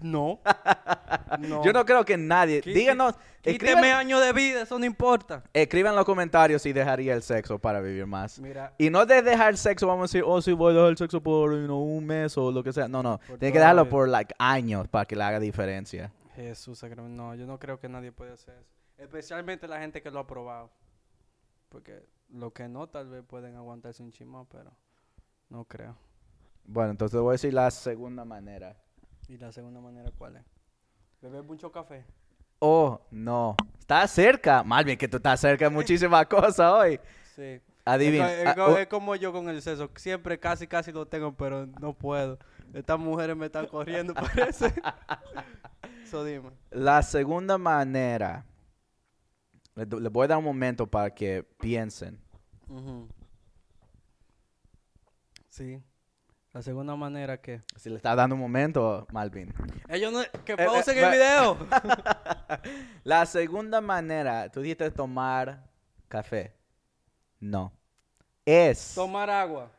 No. 0.00 0.40
no. 1.40 1.64
Yo 1.64 1.72
no 1.72 1.84
creo 1.84 2.04
que 2.04 2.16
nadie. 2.16 2.60
Quí- 2.60 2.74
Díganos, 2.74 3.14
escriban, 3.42 3.84
años 3.84 4.20
de 4.22 4.32
vida, 4.32 4.62
eso 4.62 4.78
no 4.78 4.84
importa. 4.84 5.42
escriban 5.52 5.92
en 5.92 5.96
los 5.96 6.04
comentarios 6.04 6.62
si 6.62 6.72
dejaría 6.72 7.14
el 7.14 7.22
sexo 7.22 7.58
para 7.58 7.80
vivir 7.80 8.06
más. 8.06 8.38
Mira, 8.38 8.74
Y 8.78 8.90
no 8.90 9.06
de 9.06 9.22
dejar 9.22 9.50
el 9.50 9.56
sexo, 9.56 9.86
vamos 9.86 10.02
a 10.02 10.06
decir, 10.12 10.22
oh, 10.24 10.40
sí, 10.42 10.52
voy 10.52 10.72
a 10.72 10.74
dejar 10.76 10.90
el 10.90 10.96
sexo 10.98 11.22
por 11.22 11.52
you 11.52 11.64
know, 11.64 11.80
un 11.82 12.04
mes 12.06 12.36
o 12.36 12.52
lo 12.52 12.62
que 12.62 12.72
sea. 12.72 12.88
No, 12.88 13.02
no. 13.02 13.18
Tienes 13.18 13.52
que 13.52 13.58
dejarlo 13.58 13.88
por 13.88 14.08
like 14.08 14.34
años 14.38 14.86
para 14.86 15.06
que 15.06 15.16
le 15.16 15.24
haga 15.24 15.40
diferencia. 15.40 16.12
Jesús, 16.36 16.84
no, 16.84 17.34
yo 17.34 17.46
no 17.46 17.58
creo 17.58 17.80
que 17.80 17.88
nadie 17.88 18.12
puede 18.12 18.32
hacer 18.32 18.54
eso. 18.58 18.70
Especialmente 18.98 19.66
la 19.66 19.80
gente 19.80 20.02
que 20.02 20.10
lo 20.10 20.20
ha 20.20 20.26
probado. 20.26 20.70
Porque 21.70 22.04
lo 22.28 22.52
que 22.52 22.68
no, 22.68 22.86
tal 22.86 23.08
vez 23.08 23.24
pueden 23.26 23.56
aguantarse 23.56 24.02
un 24.02 24.12
chismo, 24.12 24.46
pero 24.50 24.70
no 25.48 25.64
creo. 25.64 25.96
Bueno, 26.64 26.90
entonces 26.90 27.20
voy 27.20 27.30
a 27.30 27.32
decir 27.32 27.54
la 27.54 27.70
segunda 27.70 28.24
manera. 28.24 28.76
¿Y 29.28 29.36
la 29.38 29.52
segunda 29.52 29.80
manera 29.80 30.10
cuál 30.16 30.36
es? 30.36 30.44
Beber 31.22 31.42
mucho 31.42 31.70
café. 31.70 32.04
Oh, 32.58 33.00
no. 33.10 33.56
Estás 33.78 34.10
cerca. 34.10 34.62
Más 34.62 34.84
bien 34.84 34.96
que 34.98 35.08
tú 35.08 35.18
estás 35.18 35.40
cerca 35.40 35.66
de 35.66 35.70
muchísimas 35.70 36.26
cosas 36.28 36.72
hoy. 36.72 37.00
Sí. 37.34 37.60
Adivina. 37.84 38.32
Es, 38.32 38.46
Ah, 38.48 38.54
co- 38.54 38.64
oh, 38.66 38.78
es 38.78 38.86
como 38.88 39.14
yo 39.14 39.32
con 39.32 39.48
el 39.48 39.62
sexo. 39.62 39.90
Siempre 39.96 40.38
casi, 40.40 40.66
casi 40.66 40.90
lo 40.92 41.06
tengo, 41.06 41.32
pero 41.36 41.66
no 41.66 41.92
puedo. 41.92 42.38
Estas 42.74 42.98
mujeres 42.98 43.36
me 43.36 43.46
están 43.46 43.66
corriendo, 43.66 44.12
parece. 44.14 44.74
Eso 46.04 46.24
dime. 46.24 46.50
La 46.70 47.02
segunda 47.02 47.58
manera. 47.58 48.44
Les 49.74 49.88
les 49.92 50.10
voy 50.10 50.24
a 50.24 50.28
dar 50.28 50.38
un 50.38 50.44
momento 50.44 50.86
para 50.86 51.10
que 51.14 51.42
piensen. 51.60 52.18
Ujú. 52.68 53.06
Sí. 55.56 55.82
La 56.52 56.60
segunda 56.60 56.94
manera 56.96 57.40
que... 57.40 57.62
Si 57.76 57.88
le 57.88 57.96
estás 57.96 58.14
dando 58.14 58.34
un 58.34 58.40
momento, 58.42 59.06
Malvin. 59.10 59.54
Ellos 59.88 60.12
no... 60.12 60.20
Que 60.44 60.52
eh, 60.52 60.56
pausen 60.66 60.98
el 60.98 61.10
video. 61.10 61.56
La 63.04 63.24
segunda 63.24 63.80
manera, 63.80 64.50
tú 64.50 64.60
dijiste 64.60 64.90
tomar 64.90 65.66
café. 66.08 66.54
No. 67.40 67.72
Es. 68.44 68.92
Tomar 68.94 69.30
agua. 69.30 69.72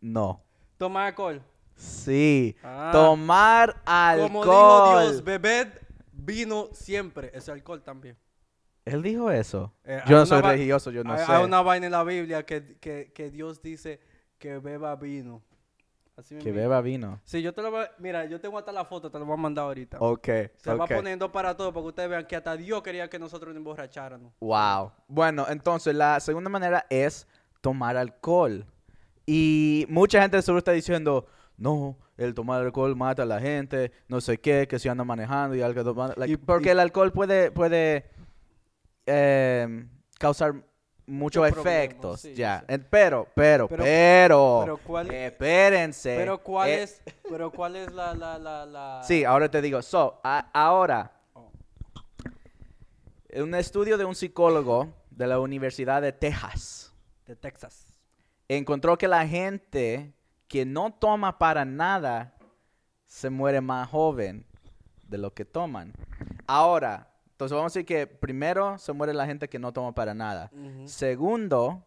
No. 0.00 0.42
Tomar 0.78 1.08
alcohol. 1.08 1.42
Sí. 1.76 2.56
Ah. 2.62 2.88
Tomar 2.90 3.82
alcohol. 3.84 4.30
Como 4.30 4.44
dijo 4.44 5.00
Dios, 5.00 5.22
bebed 5.22 5.68
vino 6.12 6.70
siempre. 6.72 7.30
Es 7.34 7.46
alcohol 7.50 7.82
también. 7.82 8.16
Él 8.86 9.02
dijo 9.02 9.30
eso. 9.30 9.70
Eh, 9.84 10.00
yo 10.06 10.16
no 10.16 10.24
soy 10.24 10.40
religioso, 10.40 10.90
yo 10.90 11.04
no 11.04 11.12
hay, 11.12 11.26
sé. 11.26 11.30
hay 11.30 11.44
una 11.44 11.60
vaina 11.60 11.84
en 11.84 11.92
la 11.92 12.04
Biblia 12.04 12.46
que, 12.46 12.78
que, 12.78 13.12
que 13.12 13.30
Dios 13.30 13.60
dice 13.60 14.00
que 14.40 14.58
beba 14.58 14.96
vino. 14.96 15.42
Así 16.16 16.36
Que 16.38 16.50
beba 16.50 16.80
vino. 16.80 17.20
Sí, 17.24 17.40
yo 17.40 17.54
te 17.54 17.62
lo 17.62 17.70
voy 17.70 17.84
a... 17.84 17.90
Mira, 17.98 18.24
yo 18.26 18.40
tengo 18.40 18.58
hasta 18.58 18.72
la 18.72 18.84
foto, 18.84 19.10
te 19.10 19.18
lo 19.18 19.24
voy 19.24 19.34
a 19.34 19.36
mandar 19.36 19.64
ahorita. 19.66 19.98
Ok. 20.00 20.28
Se 20.56 20.74
va 20.74 20.86
poniendo 20.86 21.30
para 21.30 21.56
todo 21.56 21.72
para 21.72 21.82
que 21.82 21.88
ustedes 21.88 22.10
vean 22.10 22.26
que 22.26 22.36
hasta 22.36 22.56
Dios 22.56 22.82
quería 22.82 23.08
que 23.08 23.18
nosotros 23.18 23.50
nos 23.50 23.58
emborracháramos. 23.58 24.32
Wow. 24.40 24.92
Bueno, 25.08 25.46
entonces 25.48 25.94
la 25.94 26.18
segunda 26.20 26.50
manera 26.50 26.84
es 26.90 27.26
tomar 27.60 27.96
alcohol. 27.96 28.66
Y 29.24 29.86
mucha 29.88 30.20
gente 30.20 30.42
seguro 30.42 30.58
está 30.58 30.72
diciendo, 30.72 31.26
no, 31.56 31.96
el 32.18 32.34
tomar 32.34 32.60
alcohol 32.62 32.96
mata 32.96 33.22
a 33.22 33.26
la 33.26 33.40
gente, 33.40 33.92
no 34.08 34.20
sé 34.20 34.38
qué, 34.38 34.66
que 34.68 34.78
se 34.78 34.90
anda 34.90 35.04
manejando 35.04 35.54
y 35.56 35.62
algo. 35.62 36.12
like, 36.16 36.32
Y- 36.32 36.36
porque 36.36 36.68
y- 36.68 36.72
el 36.72 36.80
alcohol 36.80 37.12
puede, 37.12 37.50
puede 37.50 38.10
em, 39.06 39.88
causar 40.18 40.54
muchos 41.10 41.46
efectos. 41.48 42.20
sí, 42.22 42.34
ya. 42.34 42.64
sí. 42.68 42.78
Pero, 42.90 43.26
pero, 43.34 43.68
Pero- 43.68 43.84
pero, 43.84 44.60
pero 44.64 44.76
¿cuál- 44.78 45.10
espérense. 45.12 46.16
Pero 46.16 46.42
¿cuál 46.42 46.68
Eh, 46.70 46.82
es, 46.84 47.02
pero 47.28 47.50
cuál 47.50 47.76
es 47.76 47.92
la, 47.92 48.14
la, 48.14 48.38
la, 48.38 48.64
la... 48.66 49.02
Sí, 49.04 49.24
ahora 49.24 49.50
te 49.50 49.60
digo. 49.60 49.82
So, 49.82 50.20
a- 50.24 50.48
ahora, 50.52 51.12
Oh. 51.34 51.50
un 53.36 53.54
estudio 53.54 53.96
de 53.98 54.04
un 54.04 54.14
psicólogo 54.14 54.88
de 55.10 55.26
la 55.26 55.38
Universidad 55.38 56.02
de 56.02 56.12
Texas 56.12 56.92
De 57.26 57.36
Texas. 57.36 57.86
encontró 58.48 58.96
que 58.98 59.06
la 59.08 59.26
gente 59.26 60.12
que 60.48 60.64
no 60.64 60.92
toma 60.92 61.38
para 61.38 61.64
nada 61.64 62.34
se 63.06 63.30
muere 63.30 63.60
más 63.60 63.88
joven 63.88 64.46
de 65.06 65.18
lo 65.18 65.32
que 65.34 65.44
toman. 65.44 65.92
Ahora, 66.46 67.09
entonces 67.40 67.56
vamos 67.56 67.74
a 67.74 67.78
decir 67.78 67.86
que 67.86 68.06
primero 68.06 68.76
se 68.76 68.92
muere 68.92 69.14
la 69.14 69.24
gente 69.24 69.48
que 69.48 69.58
no 69.58 69.72
toma 69.72 69.94
para 69.94 70.12
nada. 70.12 70.50
Segundo, 70.84 71.86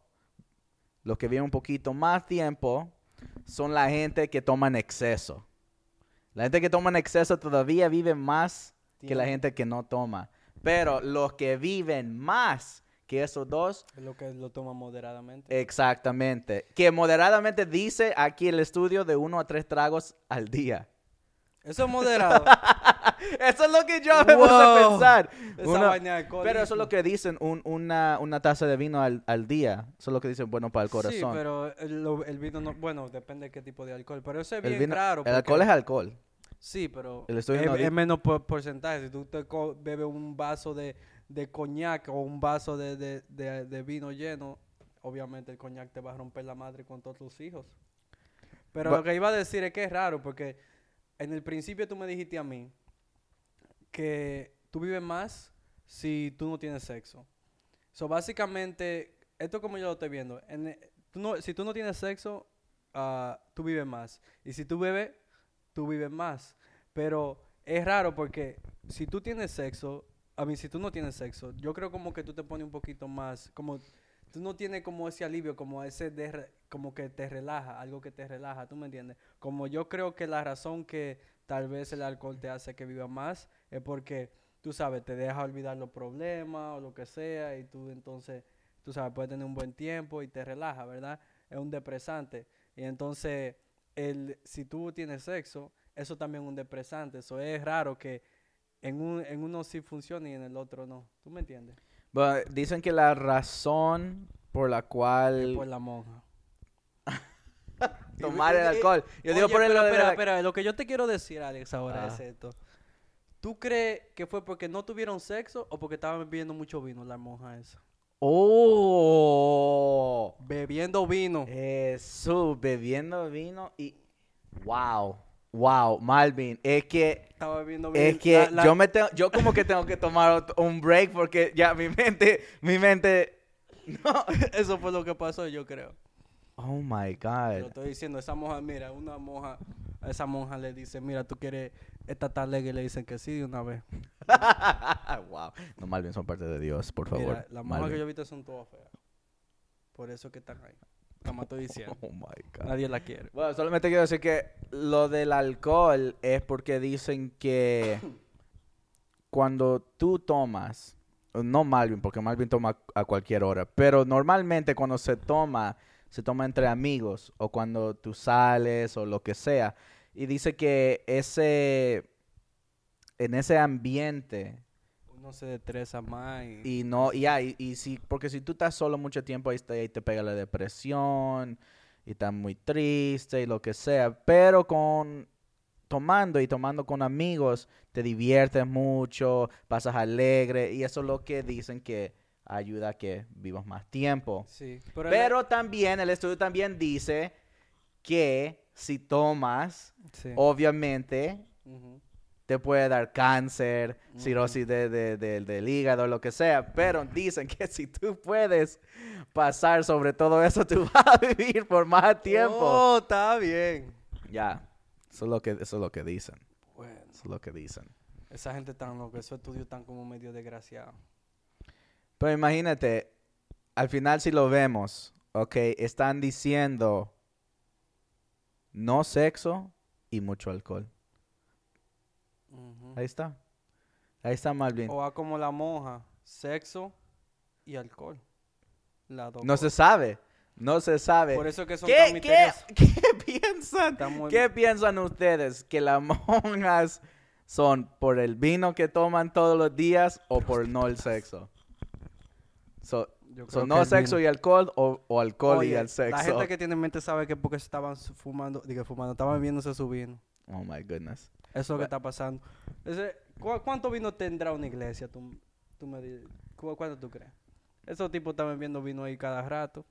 los 1.04 1.16
que 1.20 1.28
viven 1.28 1.44
un 1.44 1.52
poquito 1.52 1.94
más 1.94 2.26
tiempo 2.26 2.92
son 3.46 3.72
la 3.72 3.88
gente 3.88 4.32
que 4.32 4.42
toma 4.42 4.66
en 4.66 4.76
exceso. 4.78 5.46
La 6.34 6.42
gente 6.42 6.60
que 6.60 6.72
toma 6.72 6.90
en 6.90 6.96
exceso 6.96 7.38
todavía 7.38 7.88
vive 7.88 8.16
más 8.16 8.74
que 9.06 9.14
la 9.14 9.26
gente 9.26 9.54
que 9.54 9.64
no 9.64 9.86
toma. 9.86 10.32
Pero 10.64 11.02
los 11.02 11.34
que 11.34 11.56
viven 11.58 12.18
más 12.18 12.84
que 13.06 13.22
esos 13.22 13.48
dos, 13.48 13.86
Es 13.96 14.02
lo 14.02 14.18
que 14.18 14.34
lo 14.34 14.50
toma 14.50 14.74
moderadamente. 14.74 15.62
exactamente. 15.62 16.66
Que 16.74 16.90
moderadamente 16.90 17.68
dice 17.68 18.12
aquí 18.18 18.48
el 18.48 18.60
estudio 18.60 19.06
de 19.06 19.16
uno 19.16 19.40
a 19.40 19.46
tres 19.46 19.68
tragos 19.68 20.16
al 20.30 20.48
día. 20.48 20.90
Eso 21.62 21.86
es 21.86 21.90
moderado. 21.92 22.44
Eso 23.40 23.66
es 23.66 23.72
lo 23.72 23.86
que 23.86 24.02
yo 24.02 24.14
me 24.26 24.36
puse 24.36 24.54
a 24.54 24.88
pensar. 24.90 25.30
Pero 26.44 26.62
eso 26.62 26.74
es 26.74 26.78
lo 26.78 26.90
que 26.90 27.04
dicen, 27.04 27.38
un- 27.40 27.62
una, 27.64 28.18
una 28.20 28.42
taza 28.42 28.66
de 28.68 28.78
vino 28.78 29.02
al, 29.02 29.24
al 29.28 29.48
día. 29.48 29.86
Eso 30.00 30.12
es 30.12 30.14
lo 30.14 30.22
que 30.22 30.28
dicen, 30.28 30.50
bueno, 30.50 30.70
para 30.72 30.84
el 30.86 30.90
corazón. 30.90 31.20
Sí, 31.20 31.26
pero 31.32 31.76
el, 31.78 32.06
el 32.28 32.38
vino 32.40 32.62
no... 32.62 32.74
Bueno, 32.74 33.10
depende 33.10 33.48
de 33.48 33.52
qué 33.52 33.62
tipo 33.62 33.86
de 33.86 33.94
alcohol. 33.94 34.22
Pero 34.24 34.42
eso 34.42 34.56
es 34.56 34.64
el, 34.64 34.70
bien 34.70 34.80
vino- 34.82 34.96
raro. 34.96 35.24
el 35.26 35.34
alcohol 35.36 35.62
es 35.62 35.68
alcohol. 35.70 36.18
Sí, 36.60 36.88
pero 36.88 37.26
es, 37.28 37.92
menos 37.92 38.20
por- 38.20 38.46
porcentaje. 38.46 39.06
Si 39.06 39.10
tú 39.10 39.26
te 39.26 39.46
bebes 39.82 40.06
un 40.06 40.38
vaso 40.38 40.74
de, 40.74 40.96
de 41.28 41.50
coñac 41.52 42.08
o 42.10 42.22
un 42.22 42.40
vaso 42.40 42.78
de, 42.78 42.96
de, 42.96 43.22
de- 43.28 43.66
de 43.66 43.84
vino 43.84 44.12
lleno, 44.12 44.58
obviamente 45.02 45.52
el 45.52 45.58
coñac 45.58 45.92
te 45.92 46.00
va 46.00 46.14
a 46.14 46.18
romper 46.18 46.46
la 46.46 46.56
madre 46.56 46.86
con 46.86 47.02
todos 47.02 47.18
tus 47.18 47.40
hijos. 47.42 47.66
Pero 48.72 48.92
lo 48.92 49.04
que 49.04 49.14
iba 49.14 49.28
a 49.28 49.32
decir 49.32 49.64
es 49.64 49.72
que 49.74 49.84
es 49.84 49.92
raro 49.92 50.22
porque 50.22 50.58
en 51.20 51.32
el 51.34 51.44
principio 51.44 51.88
tú 51.88 51.96
me 51.96 52.08
dijiste 52.08 52.38
a 52.38 52.44
mí 52.44 52.72
que 53.94 54.54
tú 54.72 54.82
vives 54.82 55.02
más 55.02 55.54
si 55.88 56.36
tú 56.38 56.50
no 56.50 56.60
tienes 56.60 56.84
sexo. 56.84 57.28
So, 57.94 58.08
básicamente, 58.08 59.18
esto 59.40 59.62
como 59.62 59.78
yo 59.78 59.86
lo 59.86 59.94
estoy 59.94 60.10
viendo, 60.10 60.42
en, 60.50 60.70
eh, 60.70 60.92
tú 61.12 61.20
no- 61.20 61.42
si 61.42 61.54
tú 61.54 61.64
no 61.66 61.74
tienes 61.74 61.98
sexo, 61.98 62.48
ah, 62.94 63.40
tú 63.54 63.64
vives 63.64 63.86
más. 63.86 64.22
Y 64.46 64.54
si 64.54 64.66
tú 64.66 64.80
bebes, 64.80 65.12
tú 65.74 65.88
vives 65.88 66.12
más. 66.12 66.56
Pero 66.94 67.40
es 67.66 67.86
raro 67.86 68.16
porque 68.16 68.58
si 68.90 69.08
tú 69.08 69.22
tienes 69.22 69.52
sexo, 69.52 70.06
a 70.36 70.46
mí 70.46 70.56
si 70.58 70.70
tú 70.70 70.80
no 70.80 70.92
tienes 70.92 71.16
sexo, 71.16 71.52
yo 71.54 71.74
creo 71.74 71.92
como 71.92 72.14
que 72.14 72.24
tú 72.24 72.34
te 72.34 72.44
pones 72.44 72.66
un 72.66 72.72
poquito 72.72 73.08
más, 73.08 73.52
como 73.54 73.80
tú 74.32 74.40
no 74.42 74.56
tienes 74.56 74.84
como 74.84 75.08
ese 75.08 75.24
alivio, 75.26 75.56
como 75.56 75.84
ese 75.84 76.12
como 76.70 76.94
que 76.94 77.10
te 77.10 77.30
relaja, 77.30 77.80
algo 77.80 78.02
que 78.02 78.12
te 78.12 78.28
relaja, 78.28 78.68
¿tú 78.68 78.76
me 78.76 78.86
entiendes? 78.88 79.18
Como 79.40 79.68
yo 79.68 79.88
creo 79.90 80.16
que 80.16 80.26
la 80.28 80.44
razón 80.44 80.86
que 80.86 81.20
tal 81.46 81.68
vez 81.68 81.94
el 81.94 82.02
alcohol 82.02 82.40
te 82.40 82.50
hace 82.50 82.76
que 82.76 82.86
viva 82.86 83.08
más 83.08 83.48
es 83.78 83.82
porque 83.82 84.32
tú 84.62 84.72
sabes, 84.74 85.04
te 85.04 85.16
deja 85.16 85.44
olvidar 85.44 85.76
los 85.78 85.90
problemas 85.90 86.78
o 86.78 86.80
lo 86.80 86.94
que 86.94 87.06
sea 87.06 87.58
y 87.58 87.64
tú 87.66 87.90
entonces, 87.92 88.44
tú 88.84 88.94
sabes, 88.94 89.12
puedes 89.14 89.30
tener 89.30 89.46
un 89.46 89.54
buen 89.56 89.74
tiempo 89.74 90.22
y 90.22 90.28
te 90.28 90.46
relaja, 90.46 90.86
¿verdad? 90.86 91.20
Es 91.50 91.58
un 91.58 91.70
depresante. 91.72 92.48
Y 92.76 92.84
entonces, 92.84 93.56
el, 93.96 94.38
si 94.44 94.66
tú 94.66 94.92
tienes 94.92 95.24
sexo, 95.24 95.72
eso 95.96 96.18
también 96.18 96.44
es 96.44 96.48
un 96.50 96.56
depresante. 96.56 97.20
Eso 97.20 97.40
es 97.40 97.64
raro 97.64 97.98
que 97.98 98.24
en, 98.82 99.02
un, 99.02 99.24
en 99.26 99.44
uno 99.44 99.64
sí 99.64 99.82
funcione 99.82 100.32
y 100.32 100.34
en 100.34 100.44
el 100.44 100.56
otro 100.58 100.86
no. 100.86 101.08
¿Tú 101.24 101.30
me 101.30 101.40
entiendes? 101.42 101.76
Bueno, 102.12 102.40
dicen 102.52 102.82
que 102.82 102.92
la 102.92 103.14
razón 103.16 104.28
por 104.52 104.70
la 104.70 104.84
cual 104.84 105.54
Por 105.56 105.68
la 105.68 105.80
monja. 105.80 106.24
tomar 108.20 108.56
el 108.56 108.68
alcohol. 108.68 109.04
Yo 109.24 109.32
Oye, 109.32 109.34
digo 109.36 109.50
por 109.50 109.62
el 109.64 109.72
espera, 109.72 110.04
la- 110.04 110.10
espera, 110.12 110.42
lo 110.42 110.54
que 110.54 110.64
yo 110.64 110.76
te 110.76 110.86
quiero 110.86 111.08
decir, 111.08 111.42
Alex, 111.42 111.74
ahora 111.74 112.06
Ah. 112.06 112.08
es 112.08 112.20
esto. 112.20 112.52
¿Tú 113.44 113.60
crees 113.60 114.02
que 114.16 114.26
fue 114.26 114.46
porque 114.46 114.70
no 114.70 114.86
tuvieron 114.86 115.20
sexo 115.20 115.68
o 115.70 115.78
porque 115.78 115.96
estaban 115.96 116.20
bebiendo 116.20 116.54
mucho 116.54 116.82
vino 116.82 117.04
la 117.04 117.18
monja 117.18 117.60
esa? 117.60 117.78
Oh, 119.06 120.34
Bebiendo 120.40 121.06
vino. 121.06 121.46
Jesús, 121.46 122.58
bebiendo 122.58 123.30
vino 123.30 123.74
y 123.78 123.96
wow, 124.64 125.18
wow, 125.52 126.00
Malvin, 126.00 126.58
es 126.64 126.86
que 126.86 127.28
Estaba 127.32 127.58
bebiendo 127.58 127.92
vino. 127.92 128.06
es 128.06 128.18
que 128.18 128.46
La- 128.46 128.50
la- 128.50 128.64
yo 128.64 128.76
me 128.76 128.88
tengo, 128.88 129.10
yo 129.14 129.30
como 129.30 129.52
que 129.52 129.66
tengo 129.66 129.86
que 129.86 129.98
tomar 129.98 130.46
un 130.56 130.80
break 130.80 131.12
porque 131.12 131.52
ya 131.54 131.74
mi 131.74 131.90
mente, 131.90 132.46
mi 132.62 132.80
mente, 132.80 133.40
no. 134.06 134.24
Eso 134.54 134.78
fue 134.78 134.94
lo 134.94 135.04
que 135.04 135.16
pasó, 135.16 135.50
yo 135.50 135.66
creo. 135.66 135.94
Oh 136.56 136.82
my 136.82 137.14
Te 137.18 137.28
lo 137.28 137.30
God. 137.30 137.68
estoy 137.68 137.90
diciendo, 137.90 138.20
esa 138.20 138.36
monja, 138.36 138.62
mira, 138.62 138.94
una 138.94 139.18
monja, 139.18 139.58
a 140.00 140.10
esa 140.10 140.26
monja 140.26 140.58
le 140.58 140.72
dice, 140.72 141.02
mira, 141.02 141.26
tú 141.26 141.36
quieres 141.36 141.74
esta 142.08 142.46
ley", 142.46 142.68
y 142.68 142.74
le 142.74 142.82
dicen 142.82 143.06
que 143.06 143.18
sí 143.18 143.38
de 143.38 143.46
una 143.46 143.62
vez. 143.64 143.84
wow. 145.30 145.52
No, 145.78 145.88
Malvin, 145.88 146.14
son 146.14 146.26
parte 146.26 146.46
de 146.46 146.60
Dios, 146.60 146.92
por 146.92 147.10
favor. 147.10 147.28
Mira, 147.28 147.48
las 147.50 147.66
monjas 147.66 147.90
que 147.90 147.98
yo 147.98 148.04
he 148.04 148.08
visto 148.08 148.26
son 148.26 148.44
todas 148.44 148.68
feas. 148.70 148.90
Por 149.94 150.10
eso 150.10 150.32
que 150.32 150.40
están 150.40 150.64
ahí. 150.64 150.74
Como 151.26 151.44
estoy 151.44 151.62
diciendo. 151.62 151.96
Oh 152.02 152.12
my 152.12 152.44
God. 152.58 152.66
Nadie 152.66 152.90
la 152.90 153.00
quiere. 153.00 153.30
Bueno, 153.34 153.54
solamente 153.54 153.88
quiero 153.88 154.02
decir 154.02 154.20
que 154.20 154.52
lo 154.72 155.08
del 155.08 155.32
alcohol 155.32 156.16
es 156.22 156.42
porque 156.42 156.80
dicen 156.80 157.32
que 157.40 158.00
cuando 159.30 159.82
tú 159.98 160.20
tomas, 160.20 160.98
no 161.34 161.64
Malvin, 161.64 162.02
porque 162.02 162.22
Malvin 162.22 162.50
toma 162.50 162.78
a 162.94 163.06
cualquier 163.06 163.44
hora, 163.44 163.66
pero 163.66 164.06
normalmente 164.06 164.76
cuando 164.76 164.98
se 164.98 165.16
toma, 165.16 165.78
se 166.10 166.22
toma 166.22 166.46
entre 166.46 166.68
amigos 166.68 167.32
o 167.38 167.50
cuando 167.50 167.96
tú 167.96 168.14
sales 168.14 168.98
o 168.98 169.06
lo 169.06 169.22
que 169.22 169.34
sea. 169.34 169.76
Y 170.14 170.26
dice 170.28 170.56
que 170.56 171.04
ese, 171.08 172.04
en 173.18 173.34
ese 173.34 173.58
ambiente 173.58 174.64
No 175.20 175.32
se 175.34 175.46
destreza 175.46 176.02
más. 176.02 176.46
Y, 176.46 176.80
Y 176.80 176.84
no, 176.84 177.14
y 177.14 177.22
ya, 177.22 177.42
y, 177.42 177.56
y 177.58 177.76
si, 177.76 177.98
porque 177.98 178.30
si 178.30 178.42
tú 178.42 178.52
estás 178.52 178.76
solo 178.76 178.98
mucho 178.98 179.24
tiempo, 179.24 179.50
ahí, 179.50 179.58
te, 179.60 179.74
ahí 179.74 179.90
te 179.90 180.02
pega 180.02 180.22
la 180.22 180.34
depresión, 180.36 181.58
y 182.06 182.12
estás 182.12 182.34
muy 182.34 182.56
triste 182.56 183.42
y 183.42 183.46
lo 183.46 183.62
que 183.62 183.74
sea. 183.74 184.12
Pero 184.26 184.68
con 184.68 185.28
tomando 185.88 186.40
y 186.42 186.48
tomando 186.48 186.86
con 186.86 187.02
amigos, 187.02 187.70
te 187.92 188.02
diviertes 188.04 188.66
mucho, 188.66 189.50
pasas 189.68 189.96
alegre, 189.96 190.74
y 190.74 190.84
eso 190.84 191.02
es 191.02 191.06
lo 191.06 191.24
que 191.24 191.44
dicen 191.44 191.80
que 191.82 192.16
ayuda 192.46 192.90
a 192.90 192.94
que 192.98 193.26
vivas 193.30 193.66
más 193.66 193.86
tiempo. 193.90 194.46
sí. 194.50 194.80
Pero, 194.94 195.10
Pero 195.10 195.46
también, 195.46 196.00
el 196.00 196.10
estudio 196.10 196.38
también 196.38 196.78
dice 196.80 197.32
que 198.02 198.63
si 198.74 199.00
tomas, 199.00 199.94
sí. 200.14 200.32
obviamente 200.36 201.40
te 202.46 202.60
puede 202.60 202.90
dar 202.90 203.14
cáncer, 203.14 203.98
cirrosis 204.18 204.68
de, 204.68 204.90
de- 204.90 205.18
de- 205.18 205.42
del 205.42 205.70
hígado, 205.70 206.08
lo 206.08 206.20
que 206.20 206.32
sea. 206.32 206.74
Pero 206.74 207.06
dicen 207.06 207.48
que 207.48 207.68
si 207.68 207.88
tú 207.88 208.20
puedes 208.20 208.80
pasar 209.32 209.84
sobre 209.84 210.12
todo 210.14 210.44
eso, 210.44 210.66
tú 210.68 210.88
vas 210.94 211.06
a 211.08 211.18
vivir 211.18 211.66
por 211.68 211.86
más 211.86 212.22
tiempo. 212.22 212.58
Oh, 212.60 212.98
está 212.98 213.38
bien. 213.38 213.94
Ya, 214.30 214.68
eso 215.10 215.26
es 215.26 215.30
lo 215.30 215.42
que, 215.42 215.52
eso 215.52 215.78
es 215.78 215.82
lo 215.82 215.92
que 215.92 216.04
dicen. 216.04 216.36
Bueno, 216.76 217.00
Eso 217.12 217.22
es 217.24 217.30
lo 217.30 217.40
que 217.40 217.52
dicen. 217.52 217.86
esa 218.30 218.54
gente 218.54 218.74
tan 218.74 218.98
loca, 218.98 219.20
esos 219.20 219.38
estudios 219.38 219.62
están 219.64 219.84
como 219.86 220.04
medio 220.06 220.34
desgraciados. 220.34 220.96
Pero 222.18 222.32
imagínate, 222.34 223.14
al 223.76 223.90
final 223.90 224.20
si 224.22 224.32
lo 224.32 224.50
vemos, 224.50 225.14
ok, 225.34 225.56
están 225.78 226.20
diciendo 226.20 227.13
no 228.74 229.04
sexo 229.04 229.72
y 230.10 230.22
mucho 230.22 230.50
alcohol. 230.50 230.90
Ahí 232.96 233.06
está. 233.06 233.38
Ahí 234.22 234.34
está 234.34 234.54
más 234.54 234.74
bien. 234.74 234.90
O 234.90 234.98
va 234.98 235.14
como 235.14 235.38
la 235.38 235.52
monja, 235.52 236.06
sexo 236.24 236.92
y 237.66 237.76
alcohol. 237.76 238.20
Dos 239.08 239.44
No 239.44 239.58
se 239.58 239.70
sabe. 239.70 240.18
No 240.56 240.80
se 240.82 241.00
sabe. 241.00 241.36
Por 241.36 241.48
eso 241.48 241.66
que 241.66 241.78
son 241.78 241.88
¿Qué, 241.88 241.96
tan 241.96 242.22
qué, 242.76 242.94
piensan? 243.26 243.98
Muy- 244.12 244.30
¿Qué 244.30 244.50
piensan 244.50 244.98
ustedes? 245.00 245.64
¿Que 245.64 245.82
las 245.82 246.02
monjas 246.02 247.02
son 247.46 247.90
por 248.00 248.20
el 248.20 248.36
vino 248.36 248.76
que 248.76 248.88
toman 248.88 249.34
todos 249.34 249.58
los 249.58 249.76
días 249.76 250.22
o 250.30 250.42
por 250.42 250.68
no 250.68 250.88
el 250.88 250.98
sexo? 250.98 251.50
So, 252.82 253.08
Yo 253.36 253.48
creo 253.48 253.66
no 253.66 253.86
sexo 253.86 254.20
y 254.20 254.26
alcohol 254.26 254.72
o, 254.76 255.02
o 255.08 255.20
alcohol 255.20 255.64
y 255.64 255.74
el 255.74 255.90
sexo. 255.90 256.16
La 256.18 256.24
gente 256.24 256.48
que 256.48 256.58
tiene 256.58 256.74
en 256.74 256.80
mente 256.80 257.02
sabe 257.02 257.26
que 257.28 257.36
porque 257.36 257.58
estaban 257.58 257.96
fumando, 257.96 258.62
digo 258.66 258.84
fumando, 258.86 259.14
estaban 259.14 259.36
bebiéndose 259.36 259.74
su 259.74 259.88
vino. 259.90 260.20
Oh 260.48 260.64
my 260.64 260.84
goodness. 260.84 261.32
Eso 261.50 261.60
es 261.60 261.70
lo 261.70 261.78
que 261.78 261.84
está 261.84 262.00
pasando. 262.00 262.42
Ese- 262.86 263.16
¿cu- 263.40 263.62
¿Cuánto 263.64 263.90
vino 263.92 264.14
tendrá 264.14 264.52
una 264.54 264.68
iglesia? 264.68 265.08
Tú, 265.08 265.38
tú 265.80 265.88
me 265.88 266.02
cu- 266.56 266.76
¿Cuánto 266.76 266.98
tú 266.98 267.10
crees? 267.10 267.32
Esos 267.86 268.10
tipos 268.12 268.32
están 268.34 268.48
bebiendo 268.48 268.82
vino 268.82 269.04
ahí 269.04 269.18
cada 269.18 269.42
rato. 269.42 269.86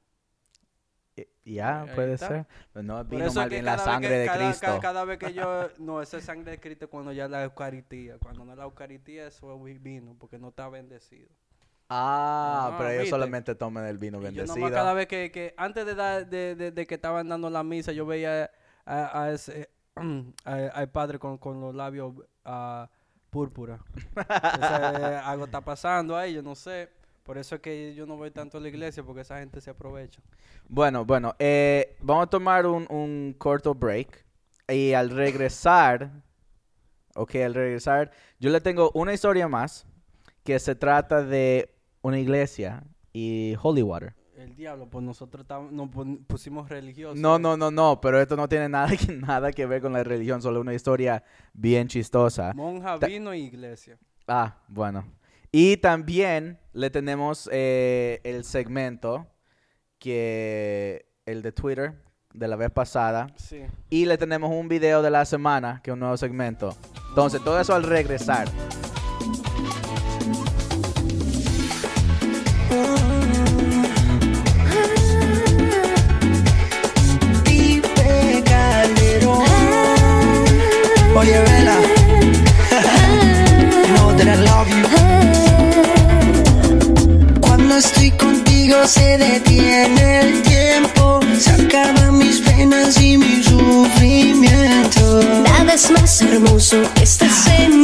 Ya, 1.44 1.86
puede 1.94 2.14
está. 2.14 2.28
ser. 2.28 2.46
Pero 2.72 2.82
no, 2.84 3.04
vino 3.04 3.30
más 3.32 3.48
bien 3.48 3.64
la 3.64 3.76
sangre 3.76 4.08
que- 4.08 4.18
de 4.18 4.26
cada- 4.26 4.38
Cristo. 4.46 4.66
Cada, 4.66 4.80
cada 4.80 5.04
vez 5.04 5.18
que 5.18 5.34
yo... 5.34 5.68
No, 5.78 6.00
esa 6.00 6.18
es 6.18 6.24
sangre 6.24 6.52
de 6.52 6.60
Cristo 6.60 6.88
cuando 6.88 7.12
ya 7.12 7.28
la 7.28 7.42
Eucaristía. 7.44 8.16
Cuando 8.18 8.44
no 8.44 8.52
es 8.52 8.58
la 8.58 8.64
Eucaristía, 8.64 9.26
eso 9.26 9.54
es 9.54 9.62
vi- 9.62 9.78
vino, 9.78 10.16
porque 10.18 10.38
no 10.38 10.48
está 10.48 10.68
bendecido. 10.68 11.28
Ah, 11.94 12.72
Ah, 12.72 12.74
pero 12.76 12.90
ellos 12.90 13.02
¿viste? 13.04 13.10
solamente 13.10 13.54
toman 13.54 13.86
el 13.86 13.98
vino 13.98 14.20
yo 14.20 14.22
bendecido. 14.22 14.46
nomás 14.46 14.72
cada 14.72 14.94
vez 14.94 15.06
que, 15.08 15.30
que 15.30 15.54
antes 15.56 15.86
de, 15.86 15.94
dar- 15.94 16.28
de, 16.28 16.54
de- 16.54 16.70
de 16.72 16.86
que 16.86 16.94
estaban 16.94 17.28
dando 17.28 17.50
la 17.50 17.62
misa, 17.64 17.92
yo 17.92 18.06
veía 18.06 18.50
a, 18.84 19.22
a 19.24 19.32
ese, 19.32 19.70
al 20.44 20.90
padre 20.90 21.18
con, 21.18 21.38
con 21.38 21.60
los 21.60 21.74
labios 21.74 22.14
ah, 22.44 22.90
púrpura. 23.30 23.80
Entonces, 24.52 24.76
algo 25.24 25.46
está 25.46 25.62
pasando 25.64 26.16
ahí, 26.16 26.34
yo 26.34 26.42
no 26.42 26.54
sé. 26.54 26.90
Por 27.24 27.38
eso 27.38 27.56
es 27.56 27.60
que 27.62 27.94
yo 27.94 28.06
no 28.06 28.16
voy 28.16 28.30
tanto 28.30 28.58
a 28.58 28.60
la 28.60 28.68
iglesia, 28.68 29.02
porque 29.04 29.22
esa 29.22 29.38
gente 29.38 29.60
se 29.60 29.70
aprovecha. 29.70 30.22
Bueno, 30.68 31.04
bueno, 31.04 31.34
eh, 31.38 31.96
vamos 32.00 32.24
a 32.24 32.30
tomar 32.30 32.66
un, 32.66 32.86
un 32.90 33.34
corto 33.38 33.74
break. 33.74 34.24
Y 34.68 34.92
al 34.94 35.10
regresar, 35.10 36.10
ok, 37.14 37.34
al 37.36 37.54
regresar, 37.54 38.10
yo 38.38 38.50
le 38.50 38.60
tengo 38.60 38.90
una 38.94 39.12
historia 39.12 39.48
más 39.48 39.86
que 40.44 40.58
se 40.58 40.74
trata 40.74 41.22
de 41.24 41.74
una 42.02 42.18
iglesia 42.18 42.84
y 43.12 43.54
holy 43.62 43.82
water. 43.82 44.14
El 44.36 44.56
diablo, 44.56 44.88
pues 44.90 45.04
nosotros 45.04 45.46
nos 45.70 45.88
pusimos 46.26 46.68
religiosos. 46.68 47.16
No, 47.16 47.38
no, 47.38 47.56
no, 47.56 47.70
no, 47.70 48.00
pero 48.00 48.20
esto 48.20 48.36
no 48.36 48.48
tiene 48.48 48.68
nada 48.68 48.90
que, 48.96 49.12
nada 49.12 49.52
que 49.52 49.66
ver 49.66 49.80
con 49.80 49.92
la 49.92 50.02
religión, 50.02 50.42
solo 50.42 50.60
una 50.60 50.74
historia 50.74 51.22
bien 51.52 51.86
chistosa. 51.88 52.52
Monja, 52.54 52.98
Ta- 52.98 53.06
vino 53.06 53.32
y 53.34 53.42
iglesia. 53.42 53.98
Ah, 54.26 54.56
bueno. 54.68 55.04
Y 55.52 55.76
también 55.76 56.58
le 56.72 56.90
tenemos 56.90 57.48
eh, 57.52 58.20
el 58.24 58.44
segmento 58.44 59.26
que 59.98 61.06
el 61.26 61.42
de 61.42 61.52
Twitter 61.52 61.94
de 62.32 62.48
la 62.48 62.56
vez 62.56 62.70
pasada. 62.70 63.28
Sí. 63.36 63.60
Y 63.90 64.06
le 64.06 64.16
tenemos 64.18 64.50
un 64.50 64.66
video 64.68 65.02
de 65.02 65.10
la 65.10 65.24
semana, 65.24 65.80
que 65.84 65.90
es 65.90 65.92
un 65.92 66.00
nuevo 66.00 66.16
segmento. 66.16 66.74
Entonces, 67.10 67.42
todo 67.44 67.60
eso 67.60 67.74
al 67.74 67.82
regresar. 67.82 68.48
Oye, 81.14 81.38
vela. 81.46 81.76
Know 83.94 84.12
that 84.16 84.28
I 84.28 84.36
love 84.48 84.68
you. 84.68 84.82
Cuando 87.40 87.76
estoy 87.76 88.10
contigo 88.12 88.86
se 88.86 89.18
detiene 89.18 90.20
el 90.20 90.42
tiempo. 90.42 91.20
Se 91.38 91.50
acaban 91.50 92.18
mis 92.18 92.40
penas 92.40 93.00
y 93.00 93.18
mi 93.18 93.42
sufrimiento. 93.42 95.22
Nada 95.44 95.74
es 95.74 95.90
más 95.90 96.22
hermoso 96.22 96.76
que 96.94 97.02
este 97.02 97.28
sentimiento 97.28 97.81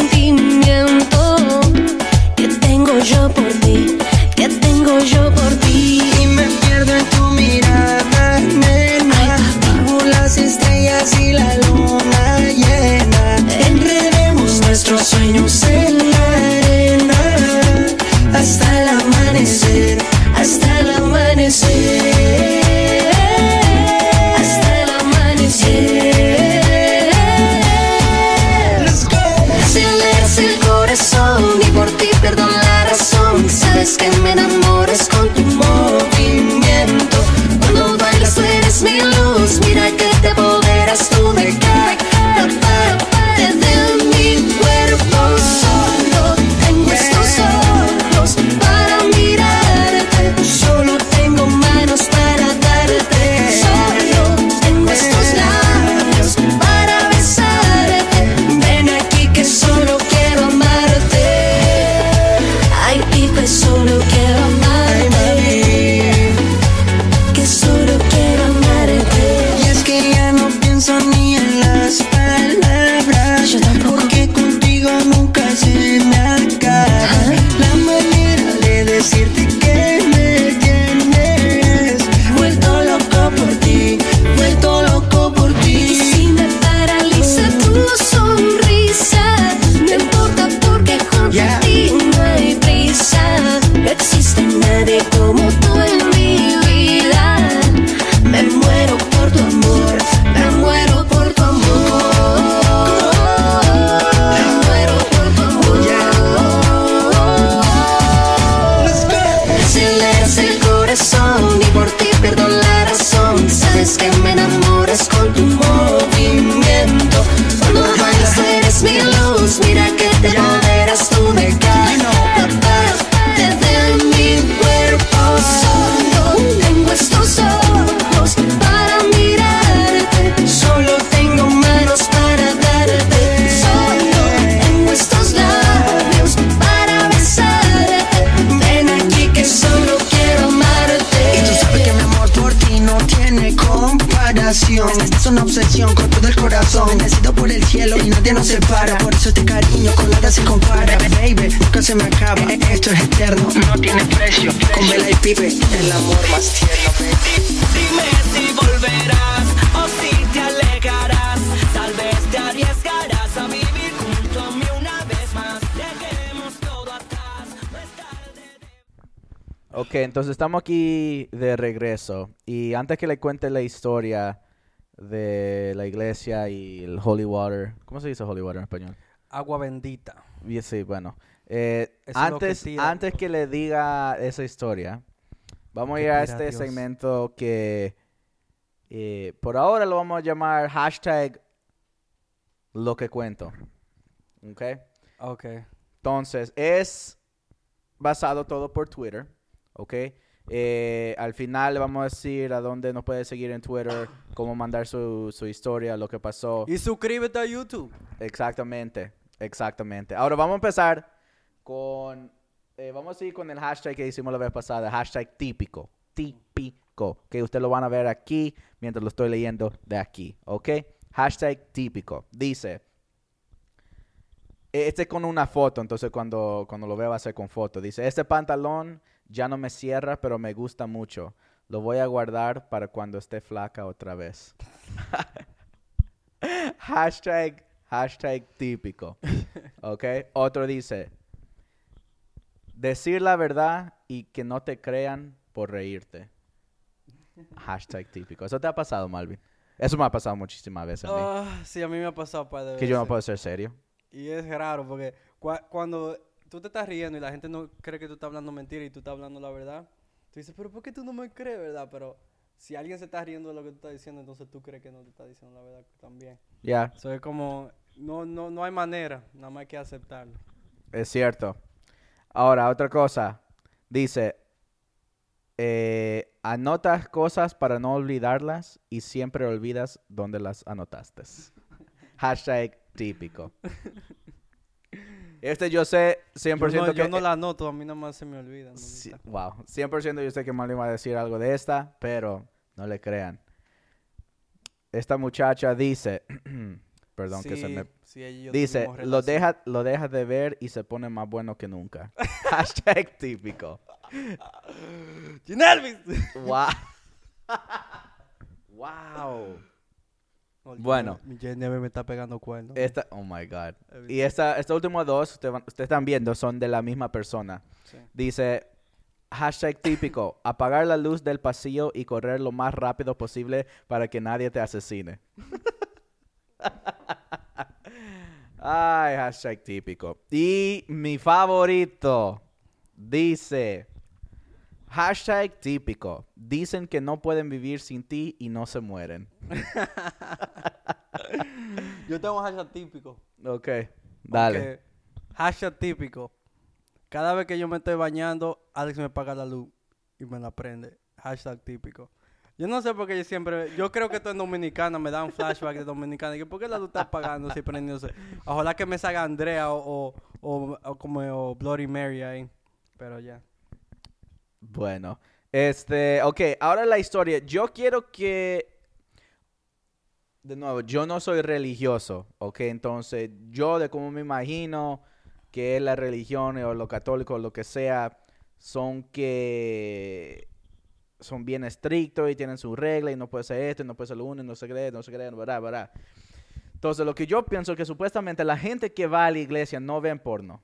cielo 148.28 148.34
y 148.34 148.34
nadie 148.34 148.34
nos 148.34 148.46
separa. 148.46 148.98
Por 148.98 149.14
eso 149.14 149.28
este 149.28 149.44
cariño 149.44 149.94
con 149.94 150.10
nada 150.10 150.30
se 150.30 150.44
compara. 150.44 150.98
Baby, 151.20 151.54
nunca 151.60 151.82
se 151.82 151.94
me 151.94 152.04
acaba. 152.04 152.52
Esto 152.52 152.90
es 152.90 153.00
eterno, 153.00 153.48
no 153.66 153.80
tiene 153.80 154.04
precio. 154.06 154.52
Con 154.74 154.88
Vela 154.88 155.10
y 155.10 155.14
Pipe, 155.14 155.48
el 155.48 155.92
amor 155.92 156.30
más 156.30 156.52
tierno. 156.54 156.92
Dime 157.74 158.08
si 158.32 158.52
volverás 158.54 159.46
o 159.74 159.88
si 159.88 160.10
te 160.32 160.40
alejarás. 160.40 161.40
Tal 161.72 161.92
vez 161.94 162.18
te 162.30 162.38
arriesgarás 162.38 163.36
a 163.36 163.46
vivir 163.46 163.92
junto 163.98 164.40
a 164.40 164.50
mí 164.50 164.64
una 164.78 165.04
vez 165.04 165.34
más. 165.34 165.60
Dejemos 165.60 166.54
todo 166.60 166.92
atrás. 166.92 167.48
No 167.72 167.78
es 167.78 167.90
tarde. 167.96 168.42
Ok, 169.72 169.94
entonces 169.94 170.32
estamos 170.32 170.60
aquí 170.60 171.28
de 171.32 171.56
regreso. 171.56 172.30
Y 172.46 172.74
antes 172.74 172.98
que 172.98 173.06
le 173.06 173.18
cuente 173.18 173.50
la 173.50 173.62
historia 173.62 174.40
de 174.98 175.72
la 175.76 175.86
iglesia 175.86 176.48
y 176.48 176.84
el 176.84 176.98
holy 177.02 177.24
water. 177.24 177.74
¿Cómo 177.84 178.00
se 178.00 178.08
dice 178.08 178.24
holy 178.24 178.40
water 178.42 178.58
en 178.58 178.62
español? 178.64 178.96
Agua 179.30 179.58
bendita. 179.58 180.24
Y 180.46 180.60
sí, 180.62 180.82
bueno. 180.82 181.16
eh, 181.46 182.00
Eso 182.06 182.18
es 182.24 182.30
lo 182.30 182.38
que 182.38 182.46
antes, 182.46 182.66
antes 182.78 183.12
que 183.14 183.28
le 183.28 183.46
diga 183.46 184.16
esa 184.18 184.42
historia, 184.44 185.02
vamos 185.72 185.98
a 185.98 186.00
ir 186.02 186.10
a 186.10 186.22
este 186.22 186.44
Dios. 186.50 186.56
segmento 186.56 187.34
que 187.36 187.94
eh, 188.90 189.34
por 189.40 189.56
ahora 189.56 189.84
lo 189.86 189.96
vamos 189.96 190.18
a 190.18 190.22
llamar 190.22 190.68
hashtag 190.68 191.40
lo 192.72 192.96
que 192.96 193.08
cuento. 193.08 193.52
¿Ok? 194.50 194.62
Ok. 195.20 195.44
Entonces, 195.96 196.52
es 196.56 197.18
basado 197.98 198.46
todo 198.46 198.72
por 198.72 198.88
Twitter, 198.88 199.26
¿ok? 199.74 199.94
Eh, 200.50 201.14
al 201.18 201.34
final 201.34 201.74
le 201.74 201.80
vamos 201.80 202.00
a 202.00 202.04
decir 202.04 202.52
a 202.52 202.60
dónde 202.60 202.92
nos 202.92 203.04
puede 203.04 203.24
seguir 203.24 203.50
en 203.50 203.60
Twitter, 203.60 204.08
cómo 204.34 204.54
mandar 204.54 204.86
su, 204.86 205.32
su 205.32 205.46
historia, 205.46 205.96
lo 205.96 206.08
que 206.08 206.18
pasó. 206.18 206.64
Y 206.68 206.78
suscríbete 206.78 207.38
a 207.38 207.44
YouTube. 207.44 207.92
Exactamente, 208.20 209.12
exactamente. 209.38 210.14
Ahora 210.14 210.36
vamos 210.36 210.52
a 210.52 210.56
empezar 210.56 211.10
con, 211.62 212.32
eh, 212.76 212.92
vamos 212.92 213.16
a 213.16 213.18
seguir 213.18 213.34
con 213.34 213.50
el 213.50 213.60
hashtag 213.60 213.94
que 213.94 214.06
hicimos 214.06 214.32
la 214.32 214.38
vez 214.38 214.50
pasada, 214.50 214.90
hashtag 214.90 215.36
típico, 215.36 215.90
típico, 216.14 217.18
que 217.28 217.42
ustedes 217.42 217.62
lo 217.62 217.68
van 217.68 217.84
a 217.84 217.88
ver 217.88 218.06
aquí 218.06 218.54
mientras 218.80 219.02
lo 219.02 219.08
estoy 219.08 219.28
leyendo 219.28 219.72
de 219.84 219.98
aquí, 219.98 220.36
¿ok? 220.44 220.68
Hashtag 221.12 221.72
típico. 221.72 222.26
Dice, 222.30 222.80
este 224.72 225.02
es 225.02 225.08
con 225.08 225.24
una 225.24 225.46
foto, 225.46 225.80
entonces 225.80 226.10
cuando, 226.10 226.66
cuando 226.68 226.86
lo 226.86 226.96
vea 226.96 227.08
va 227.08 227.16
a 227.16 227.20
ser 227.20 227.34
con 227.34 227.48
foto. 227.48 227.80
Dice, 227.80 228.06
este 228.06 228.24
pantalón 228.24 229.02
ya 229.28 229.48
no 229.48 229.56
me 229.56 229.70
cierra, 229.70 230.20
pero 230.20 230.38
me 230.38 230.52
gusta 230.54 230.86
mucho. 230.86 231.34
Lo 231.68 231.80
voy 231.80 231.98
a 231.98 232.06
guardar 232.06 232.68
para 232.68 232.88
cuando 232.88 233.18
esté 233.18 233.40
flaca 233.40 233.86
otra 233.86 234.14
vez. 234.14 234.54
hashtag, 236.78 237.64
hashtag 237.90 238.46
típico. 238.56 239.18
¿Ok? 239.82 240.04
Otro 240.32 240.66
dice, 240.66 241.10
decir 242.74 243.22
la 243.22 243.36
verdad 243.36 243.94
y 244.06 244.24
que 244.24 244.44
no 244.44 244.62
te 244.62 244.80
crean 244.80 245.36
por 245.52 245.70
reírte. 245.70 246.28
Hashtag 247.56 248.10
típico. 248.10 248.44
¿Eso 248.44 248.58
te 248.58 248.66
ha 248.66 248.74
pasado, 248.74 249.08
Malvin? 249.08 249.38
Eso 249.76 249.96
me 249.96 250.04
ha 250.04 250.10
pasado 250.10 250.34
muchísimas 250.34 250.86
veces 250.86 251.08
a 251.08 251.12
mí. 251.14 251.20
Ah, 251.22 251.60
sí, 251.64 251.82
a 251.82 251.88
mí 251.88 251.98
me 251.98 252.06
ha 252.06 252.14
pasado 252.14 252.44
un 252.44 252.50
par 252.50 252.64
de 252.64 252.76
que 252.76 252.86
yo 252.88 252.94
no 252.96 253.02
veces. 253.02 253.08
puedo 253.08 253.22
ser 253.22 253.38
serio. 253.38 253.72
Y 254.10 254.28
es 254.28 254.44
raro 254.48 254.86
porque 254.88 255.14
cua- 255.40 255.64
cuando 255.68 256.18
tú 256.48 256.60
te 256.60 256.68
estás 256.68 256.88
riendo 256.88 257.18
y 257.18 257.20
la 257.20 257.30
gente 257.30 257.48
no 257.48 257.70
cree 257.80 257.98
que 257.98 258.06
tú 258.06 258.14
estás 258.14 258.28
hablando 258.28 258.52
mentira 258.52 258.84
y 258.84 258.90
tú 258.90 259.00
estás 259.00 259.12
hablando 259.12 259.40
la 259.40 259.50
verdad, 259.50 259.88
tú 260.30 260.40
dices, 260.40 260.54
pero 260.56 260.70
¿por 260.70 260.82
qué 260.82 260.92
tú 260.92 261.04
no 261.04 261.12
me 261.12 261.30
crees, 261.32 261.58
verdad? 261.58 261.88
Pero 261.90 262.16
si 262.56 262.74
alguien 262.76 262.98
se 262.98 263.04
está 263.06 263.24
riendo 263.24 263.48
de 263.50 263.54
lo 263.54 263.62
que 263.62 263.70
tú 263.70 263.76
estás 263.76 263.92
diciendo, 263.92 264.20
entonces 264.20 264.48
tú 264.50 264.60
crees 264.62 264.82
que 264.82 264.90
no 264.90 265.02
te 265.02 265.10
está 265.10 265.24
diciendo 265.26 265.56
la 265.58 265.64
verdad 265.64 265.86
también. 266.00 266.38
Ya, 266.62 266.92
Eso 266.96 267.12
es 267.12 267.20
como, 267.20 267.70
no, 267.96 268.24
no, 268.26 268.50
no 268.50 268.64
hay 268.64 268.72
manera, 268.72 269.24
nada 269.34 269.50
más 269.50 269.62
hay 269.62 269.66
que 269.66 269.78
aceptarlo. 269.78 270.38
es 270.92 271.08
cierto. 271.08 271.56
Ahora, 272.34 272.68
otra 272.68 272.88
cosa. 272.88 273.40
Dice, 273.88 274.36
eh, 275.56 276.32
anotas 276.42 277.08
cosas 277.08 277.54
para 277.54 277.78
no 277.78 277.94
olvidarlas 277.94 278.80
y 278.90 279.00
siempre 279.00 279.46
olvidas 279.46 280.00
dónde 280.08 280.40
las 280.40 280.66
anotaste. 280.66 281.22
Hashtag 282.18 282.78
típico. 282.94 283.52
Este 285.40 285.70
yo 285.70 285.84
sé 285.84 286.20
100% 286.34 286.70
Yo 286.70 286.86
no, 286.86 286.92
que... 286.92 286.98
yo 286.98 287.08
no 287.08 287.20
la 287.20 287.32
anoto, 287.32 287.68
a 287.68 287.72
mí 287.72 287.84
nada 287.84 287.94
más 287.94 288.16
se 288.16 288.24
me 288.24 288.38
olvida. 288.38 288.76
Sí, 288.76 289.10
mamita. 289.10 289.30
wow, 289.30 289.64
100% 289.66 290.22
yo 290.24 290.30
sé 290.30 290.44
que 290.44 290.52
Marlon 290.52 290.78
va 290.78 290.86
a 290.86 290.92
decir 290.92 291.16
algo 291.16 291.38
de 291.38 291.54
esta, 291.54 291.96
pero 292.00 292.48
no 292.76 292.86
le 292.86 293.00
crean. 293.00 293.40
Esta 294.92 295.16
muchacha 295.16 295.74
dice, 295.74 296.22
perdón 297.14 297.42
que 297.42 297.56
se 297.56 297.66
Sí, 297.66 297.72
me... 297.74 297.86
sí, 298.02 298.50
Dice, 298.50 298.88
lo 299.04 299.22
deja, 299.22 299.60
lo 299.66 299.84
deja 299.84 300.08
de 300.08 300.24
ver 300.24 300.56
y 300.60 300.68
se 300.68 300.82
pone 300.84 301.08
más 301.08 301.28
bueno 301.28 301.56
que 301.56 301.68
nunca. 301.68 302.12
Hashtag 302.50 303.16
típico. 303.18 303.80
Wow. 306.34 306.68
wow. 308.70 309.58
Bueno. 310.76 311.20
Mi 311.24 311.38
Ginelvis 311.38 311.80
me 311.80 311.86
está 311.86 312.04
pegando 312.04 312.38
cuernos. 312.38 312.76
Esta, 312.76 313.06
oh 313.10 313.22
my 313.22 313.46
God. 313.46 313.74
Y 314.08 314.20
esta, 314.20 314.58
estas 314.58 314.74
últimas 314.74 315.06
dos, 315.06 315.32
usted 315.32 315.50
ustedes 315.50 315.86
están 315.86 316.04
viendo, 316.04 316.34
son 316.34 316.58
de 316.58 316.68
la 316.68 316.82
misma 316.82 317.10
persona. 317.10 317.62
Sí. 317.84 317.96
Dice, 318.12 318.66
hashtag 319.30 319.80
típico, 319.80 320.40
apagar 320.44 320.86
la 320.86 320.96
luz 320.96 321.22
del 321.22 321.40
pasillo 321.40 321.90
y 321.94 322.04
correr 322.04 322.40
lo 322.40 322.52
más 322.52 322.74
rápido 322.74 323.16
posible 323.16 323.66
para 323.86 324.08
que 324.08 324.20
nadie 324.20 324.50
te 324.50 324.60
asesine. 324.60 325.20
Ay, 328.60 329.16
hashtag 329.16 329.62
típico. 329.62 330.18
Y 330.30 330.84
mi 330.88 331.16
favorito 331.16 332.42
dice, 332.96 333.86
hashtag 334.90 335.60
típico, 335.60 336.26
dicen 336.34 336.86
que 336.86 337.00
no 337.00 337.20
pueden 337.20 337.48
vivir 337.48 337.80
sin 337.80 338.02
ti 338.02 338.36
y 338.38 338.48
no 338.48 338.66
se 338.66 338.80
mueren. 338.80 339.28
Yo 342.08 342.20
tengo 342.20 342.40
hashtag 342.40 342.72
típico. 342.72 343.20
Ok, 343.44 343.68
dale. 344.22 344.80
Hashtag 345.34 345.78
típico. 345.78 346.32
Cada 347.08 347.34
vez 347.34 347.46
que 347.46 347.58
yo 347.58 347.68
me 347.68 347.78
estoy 347.78 347.94
bañando, 347.94 348.62
Alex 348.74 348.98
me 348.98 349.04
apaga 349.04 349.34
la 349.34 349.46
luz 349.46 349.68
y 350.18 350.26
me 350.26 350.38
la 350.38 350.50
prende. 350.50 350.98
Hashtag 351.16 351.64
típico. 351.64 352.10
Yo 352.58 352.66
no 352.66 352.82
sé 352.82 352.92
por 352.92 353.06
qué 353.06 353.16
yo 353.16 353.24
siempre... 353.24 353.74
Yo 353.76 353.92
creo 353.92 354.08
que 354.08 354.16
esto 354.16 354.30
en 354.30 354.38
Dominicana 354.38 354.98
me 354.98 355.12
da 355.12 355.22
un 355.22 355.32
flashback 355.32 355.78
de 355.78 355.84
Dominicana. 355.84 356.34
Y 356.34 356.40
que, 356.40 356.46
¿Por 356.46 356.58
qué 356.58 356.66
la 356.66 356.76
luz 356.76 356.88
está 356.88 357.02
apagando 357.02 357.48
y 357.54 357.62
prendiéndose? 357.62 358.12
Ojalá 358.44 358.74
que 358.74 358.84
me 358.84 358.98
salga 358.98 359.22
Andrea 359.22 359.72
o, 359.72 359.78
o, 359.78 360.14
o, 360.40 360.78
o 360.82 360.98
como 360.98 361.20
o 361.20 361.54
Bloody 361.54 361.86
Mary 361.86 362.22
ahí. 362.22 362.50
Pero 362.96 363.20
ya. 363.20 363.40
Bueno, 364.60 365.20
este, 365.52 366.22
ok, 366.22 366.40
ahora 366.60 366.84
la 366.86 366.98
historia. 366.98 367.38
Yo 367.38 367.68
quiero 367.72 368.10
que, 368.10 368.68
de 370.42 370.56
nuevo, 370.56 370.80
yo 370.80 371.06
no 371.06 371.20
soy 371.20 371.42
religioso, 371.42 372.26
ok, 372.38 372.60
entonces 372.60 373.30
yo 373.50 373.78
de 373.78 373.88
cómo 373.88 374.10
me 374.10 374.20
imagino 374.20 375.02
que 375.50 375.80
la 375.80 375.96
religión 375.96 376.56
o 376.58 376.74
lo 376.74 376.88
católico 376.88 377.34
o 377.34 377.38
lo 377.38 377.52
que 377.52 377.64
sea, 377.64 378.18
son 378.58 379.04
que 379.04 380.48
son 381.20 381.44
bien 381.44 381.64
estrictos 381.64 382.30
y 382.30 382.36
tienen 382.36 382.58
su 382.58 382.76
regla 382.76 383.10
y 383.12 383.16
no 383.16 383.28
puede 383.28 383.44
ser 383.44 383.60
esto, 383.62 383.82
y 383.82 383.86
no 383.86 383.94
puede 383.96 384.08
ser 384.08 384.16
lo 384.16 384.24
uno, 384.24 384.42
y 384.42 384.46
no 384.46 384.54
se 384.56 384.68
cree, 384.68 384.92
no 384.92 385.02
se 385.02 385.12
cree, 385.12 385.30
verdad, 385.30 385.62
verdad. 385.62 385.90
Entonces 386.74 387.06
lo 387.06 387.14
que 387.14 387.26
yo 387.26 387.44
pienso 387.46 387.76
que 387.76 387.84
supuestamente 387.84 388.44
la 388.44 388.56
gente 388.58 388.92
que 388.92 389.06
va 389.06 389.26
a 389.26 389.30
la 389.30 389.38
iglesia 389.38 389.80
no 389.80 390.00
ven 390.00 390.18
porno. 390.18 390.62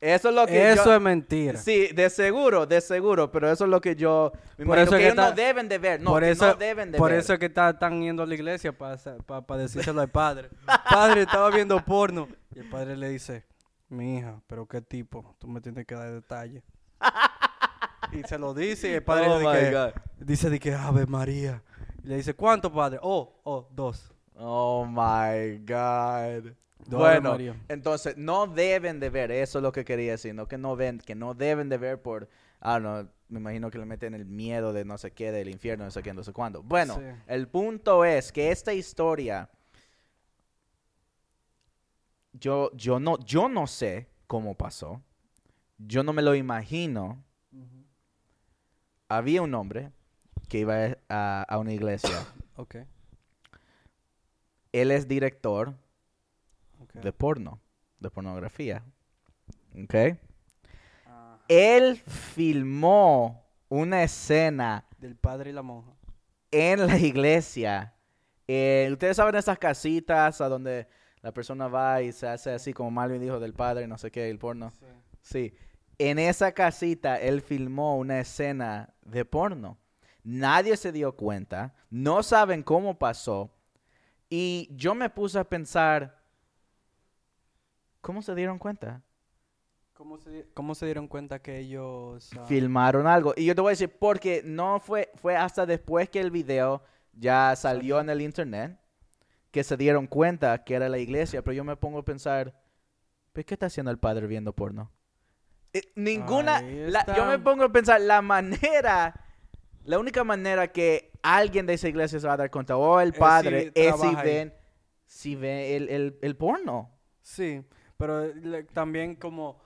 Eso 0.00 0.30
es 0.30 0.34
lo 0.34 0.46
que 0.46 0.70
Eso 0.72 0.84
yo- 0.86 0.94
es 0.94 1.00
mentira. 1.00 1.58
Sí, 1.58 1.88
de 1.88 2.08
seguro, 2.08 2.64
de 2.66 2.80
seguro, 2.80 3.30
pero 3.30 3.50
eso 3.50 3.64
es 3.64 3.70
lo 3.70 3.80
que 3.82 3.94
yo 3.96 4.32
me 4.56 4.64
Por 4.64 4.78
eso 4.78 4.92
que 4.92 4.96
que 4.96 5.04
ellos 5.04 5.16
no 5.16 5.32
deben 5.32 5.68
de 5.68 5.76
ver, 5.78 6.00
no, 6.00 6.10
por 6.10 6.24
eso, 6.24 6.46
no 6.46 6.54
deben 6.54 6.90
de 6.92 6.96
por 6.98 7.10
ver. 7.10 7.20
eso 7.20 7.34
es 7.34 7.38
que 7.38 7.46
está- 7.46 7.70
están 7.70 8.00
yendo 8.00 8.22
a 8.22 8.26
la 8.26 8.34
iglesia 8.34 8.72
para 8.72 8.96
decírselo 9.58 10.00
al 10.00 10.08
padre. 10.08 10.48
Padre, 10.90 11.22
estaba 11.22 11.50
viendo 11.50 11.78
porno. 11.84 12.28
Y 12.54 12.60
el 12.60 12.68
padre 12.70 12.96
le 12.96 13.10
dice, 13.10 13.44
mi 13.90 14.16
hija, 14.18 14.40
pero 14.46 14.66
qué 14.66 14.80
tipo, 14.80 15.36
tú 15.38 15.46
me 15.48 15.60
tienes 15.60 15.84
que 15.86 15.94
dar 15.94 16.10
detalles. 16.10 16.62
y 18.12 18.22
se 18.22 18.38
lo 18.38 18.54
dice 18.54 18.90
y 18.90 18.94
el 18.94 19.02
padre 19.02 19.26
Oh 19.28 19.38
que- 19.52 19.92
dice 20.24 20.48
de 20.50 20.58
que 20.58 20.74
Ave 20.74 21.06
María. 21.06 21.62
Y 22.02 22.08
le 22.08 22.16
dice, 22.16 22.32
¿cuánto 22.34 22.72
padre? 22.72 22.98
Oh, 23.02 23.38
oh, 23.44 23.68
dos. 23.70 24.12
Oh 24.34 24.86
my 24.86 25.58
God. 25.58 26.54
Bueno, 26.98 27.30
María. 27.32 27.56
entonces 27.68 28.16
no 28.16 28.46
deben 28.46 29.00
de 29.00 29.10
ver, 29.10 29.30
eso 29.30 29.58
es 29.58 29.62
lo 29.62 29.72
que 29.72 29.84
quería 29.84 30.12
decir, 30.12 30.34
no 30.34 30.46
que 30.48 30.58
no 30.58 30.76
ven, 30.76 30.98
que 30.98 31.14
no 31.14 31.34
deben 31.34 31.68
de 31.68 31.78
ver 31.78 32.00
por, 32.02 32.28
ah, 32.60 32.78
no, 32.80 33.08
me 33.28 33.38
imagino 33.40 33.70
que 33.70 33.78
le 33.78 33.84
meten 33.86 34.14
el 34.14 34.24
miedo 34.26 34.72
de 34.72 34.84
no 34.84 34.98
sé 34.98 35.12
qué, 35.12 35.30
del 35.32 35.48
infierno, 35.48 35.84
no 35.84 35.90
sé 35.90 36.02
qué, 36.02 36.12
no 36.14 36.22
sé 36.24 36.32
cuándo. 36.32 36.62
Bueno, 36.62 36.94
Sí. 36.96 37.02
el 37.28 37.48
punto 37.48 38.04
es 38.04 38.32
que 38.32 38.50
esta 38.50 38.72
historia, 38.74 39.48
yo, 42.32 42.70
yo 42.74 43.00
no, 43.00 43.18
yo 43.20 43.48
no 43.48 43.66
sé 43.66 44.08
cómo 44.26 44.54
pasó, 44.54 45.02
yo 45.78 46.02
no 46.02 46.12
me 46.12 46.22
lo 46.22 46.34
imagino. 46.34 47.22
Había 49.08 49.42
un 49.42 49.52
hombre 49.54 49.90
que 50.48 50.58
iba 50.60 50.96
a, 51.08 51.42
a 51.42 51.58
una 51.58 51.72
iglesia 51.72 52.26
Ok. 52.56 52.76
él 54.72 54.90
es 54.92 55.08
director 55.08 55.74
Ok. 56.94 57.02
de 57.02 57.12
porno, 57.12 57.60
de 57.98 58.10
pornografía. 58.10 58.82
¿Ok? 59.82 59.94
Él 61.48 61.96
filmó 61.96 63.44
una 63.68 64.02
escena 64.02 64.86
del 64.98 65.16
padre 65.16 65.50
y 65.50 65.52
la 65.52 65.62
monja. 65.62 65.92
en 66.52 66.86
la 66.86 66.96
iglesia. 66.98 67.94
Eh, 68.46 68.88
Ustedes 68.92 69.16
saben 69.16 69.34
esas 69.36 69.58
casitas 69.58 70.40
a 70.40 70.48
donde 70.48 70.88
la 71.22 71.32
persona 71.32 71.68
va 71.68 72.02
y 72.02 72.12
se 72.12 72.26
hace 72.26 72.52
así 72.52 72.72
como 72.72 72.90
Malvin 72.90 73.20
dijo 73.20 73.38
del 73.38 73.52
padre, 73.54 73.86
no 73.86 73.98
sé 73.98 74.10
qué, 74.10 74.28
el 74.30 74.38
porno. 74.38 74.70
Sí. 74.70 74.86
Sí. 75.22 75.54
En 75.98 76.18
esa 76.18 76.52
casita 76.52 77.20
él 77.20 77.42
filmó 77.42 77.96
una 77.98 78.20
escena 78.20 78.94
de 79.02 79.24
porno. 79.24 79.78
Nadie 80.24 80.76
se 80.76 80.92
dio 80.92 81.14
cuenta. 81.16 81.74
No 81.90 82.22
saben 82.22 82.62
cómo 82.62 82.98
pasó. 82.98 83.50
Y 84.28 84.68
yo 84.72 84.94
me 84.94 85.10
puse 85.10 85.38
a 85.38 85.44
pensar, 85.44 86.19
¿cómo 88.00 88.22
se 88.22 88.34
dieron 88.34 88.58
cuenta? 88.58 89.02
¿Cómo 89.94 90.16
se, 90.18 90.30
di- 90.30 90.44
cómo 90.54 90.74
se 90.74 90.86
dieron 90.86 91.08
cuenta 91.08 91.40
que 91.42 91.58
ellos... 91.58 92.30
ah, 92.38 92.44
Filmaron 92.46 93.06
algo. 93.06 93.34
Y 93.36 93.44
yo 93.44 93.54
te 93.54 93.60
voy 93.60 93.70
a 93.70 93.72
decir, 93.72 93.90
porque 93.98 94.42
no 94.44 94.80
fue, 94.80 95.10
fue 95.16 95.36
hasta 95.36 95.66
después 95.66 96.08
que 96.08 96.20
el 96.20 96.30
video 96.30 96.82
ya 97.12 97.54
salió 97.56 98.00
en 98.00 98.08
el 98.08 98.22
internet 98.22 98.78
que 99.50 99.62
se 99.62 99.76
dieron 99.76 100.06
cuenta 100.06 100.64
que 100.64 100.74
era 100.74 100.88
la 100.88 100.98
iglesia. 100.98 101.42
Pero 101.42 101.52
yo 101.52 101.64
me 101.64 101.76
pongo 101.76 101.98
a 101.98 102.04
pensar, 102.04 102.54
¿pero 103.32 103.44
¿qué 103.44 103.54
está 103.54 103.66
haciendo 103.66 103.90
el 103.90 103.98
padre 103.98 104.26
viendo 104.26 104.54
porno? 104.54 104.90
Eh, 105.74 105.82
ninguna, 105.96 106.60
la- 106.62 107.04
yo 107.14 107.26
me 107.26 107.38
pongo 107.38 107.64
a 107.64 107.68
pensar, 107.72 108.00
la 108.00 108.22
manera, 108.22 109.14
la 109.84 109.98
única 109.98 110.24
manera 110.24 110.72
que 110.72 111.12
alguien 111.22 111.66
de 111.66 111.74
esa 111.74 111.88
iglesia 111.88 112.18
se 112.18 112.26
va 112.26 112.32
a 112.32 112.38
dar 112.38 112.50
cuenta, 112.50 112.76
o 112.76 113.00
el 113.00 113.12
si 113.12 113.18
padre, 113.18 113.72
es 113.74 114.00
si 114.00 114.14
ven, 114.16 114.54
si 115.06 115.36
ven 115.36 115.58
el, 115.82 115.88
el, 115.90 116.18
el 116.22 116.36
porno. 116.36 116.90
Sí, 117.22 117.62
pero 118.00 118.26
le- 118.34 118.64
también 118.64 119.14
como 119.14 119.60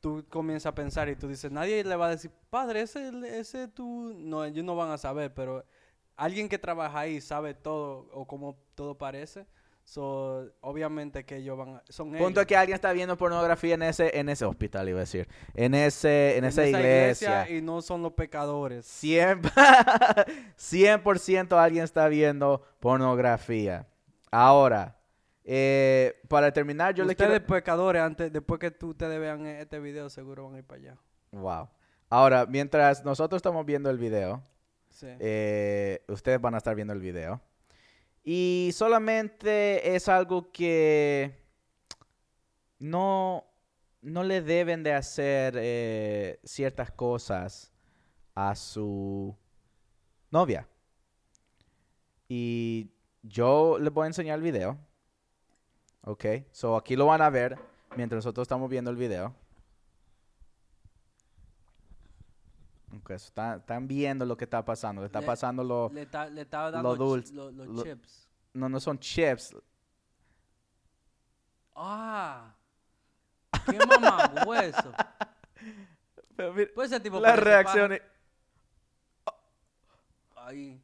tú 0.00 0.24
comienzas 0.30 0.70
a 0.70 0.74
pensar 0.74 1.08
y 1.08 1.16
tú 1.16 1.28
dices, 1.28 1.50
nadie 1.50 1.84
le 1.84 1.96
va 1.96 2.06
a 2.06 2.10
decir, 2.10 2.30
padre, 2.48 2.82
ese, 2.82 3.10
ese 3.38 3.68
tú, 3.68 4.14
no, 4.16 4.44
ellos 4.44 4.64
no 4.64 4.74
van 4.76 4.90
a 4.90 4.96
saber, 4.96 5.34
pero 5.34 5.64
alguien 6.16 6.48
que 6.48 6.58
trabaja 6.58 7.00
ahí 7.00 7.20
sabe 7.20 7.52
todo 7.52 8.08
o 8.12 8.26
cómo 8.26 8.56
todo 8.74 8.96
parece, 8.96 9.46
so, 9.84 10.46
obviamente 10.60 11.24
que 11.24 11.36
ellos 11.36 11.58
van 11.58 11.74
a, 11.76 11.82
son 11.88 12.12
Punto 12.12 12.40
ellos. 12.40 12.46
que 12.46 12.56
alguien 12.56 12.76
está 12.76 12.92
viendo 12.92 13.16
pornografía 13.18 13.74
en 13.74 13.82
ese, 13.82 14.18
en 14.18 14.28
ese 14.28 14.44
hospital, 14.44 14.88
iba 14.88 14.98
a 14.98 15.00
decir. 15.00 15.28
En 15.54 15.74
ese, 15.74 16.38
en, 16.38 16.44
esa, 16.44 16.64
iglesia. 16.66 17.50
y 17.50 17.60
no 17.60 17.82
son 17.82 18.02
los 18.02 18.12
pecadores. 18.12 18.86
100%, 18.86 19.42
100% 20.56 21.52
alguien 21.58 21.84
está 21.84 22.08
viendo 22.08 22.62
pornografía. 22.78 23.86
Ahora, 24.30 24.99
eh, 25.52 26.20
para 26.28 26.52
terminar, 26.52 26.94
yo 26.94 27.02
le 27.04 27.10
Ustedes 27.10 27.30
quiero... 27.40 27.46
pecadores, 27.46 28.00
antes, 28.00 28.32
después 28.32 28.60
que 28.60 28.70
tú, 28.70 28.90
ustedes 28.90 29.18
vean 29.18 29.44
este 29.46 29.80
video, 29.80 30.08
seguro 30.08 30.44
van 30.44 30.54
a 30.54 30.58
ir 30.58 30.64
para 30.64 30.80
allá. 30.80 30.96
Wow. 31.32 31.68
Ahora, 32.08 32.46
mientras 32.46 33.04
nosotros 33.04 33.38
estamos 33.38 33.66
viendo 33.66 33.90
el 33.90 33.98
video, 33.98 34.44
Sí. 34.90 35.08
eh, 35.18 36.04
ustedes 36.06 36.40
van 36.40 36.54
a 36.54 36.58
estar 36.58 36.76
viendo 36.76 36.92
el 36.94 37.00
video. 37.00 37.40
Y 38.22 38.70
solamente 38.74 39.96
es 39.96 40.08
algo 40.08 40.52
que 40.52 41.34
no, 42.78 43.44
no 44.02 44.22
le 44.22 44.42
deben 44.42 44.84
de 44.84 44.92
hacer 44.92 45.54
eh, 45.56 46.38
ciertas 46.44 46.92
cosas 46.92 47.72
a 48.36 48.54
su 48.54 49.36
novia. 50.30 50.68
Y 52.28 52.92
yo 53.22 53.78
les 53.80 53.92
voy 53.92 54.04
a 54.04 54.06
enseñar 54.06 54.36
el 54.38 54.44
video. 54.44 54.78
Ok, 56.02 56.24
so 56.52 56.76
aquí 56.76 56.96
lo 56.96 57.06
van 57.06 57.22
a 57.22 57.30
ver 57.30 57.58
mientras 57.96 58.18
nosotros 58.24 58.44
estamos 58.44 58.70
viendo 58.70 58.90
el 58.90 58.96
video. 58.96 59.34
Ok, 62.96 63.08
so 63.10 63.14
está- 63.14 63.56
están 63.56 63.86
viendo 63.86 64.24
lo 64.26 64.36
que 64.36 64.44
está 64.44 64.64
pasando. 64.64 65.02
Le 65.02 65.06
está 65.06 65.20
Le- 65.20 65.26
pasando 65.26 65.62
lo... 65.62 65.90
le, 65.92 66.06
ta- 66.06 66.28
le 66.28 66.40
estaba 66.42 66.66
lo 66.70 66.72
dando 66.72 66.96
dulce, 66.96 67.32
lo- 67.34 67.50
los 67.52 67.66
lo- 67.68 67.82
chips. 67.84 68.28
No, 68.52 68.68
no 68.68 68.80
son 68.80 68.98
chips. 68.98 69.54
Ah, 71.74 72.52
qué 73.66 73.78
mamahueso. 73.86 74.92
Pero 76.36 76.52
mira, 76.54 76.70
Pues 76.74 76.90
ese 76.90 77.00
tipo 77.00 77.20
las 77.20 77.38
reacciones... 77.38 78.00
paja. 79.24 79.36
Ahí, 80.46 80.82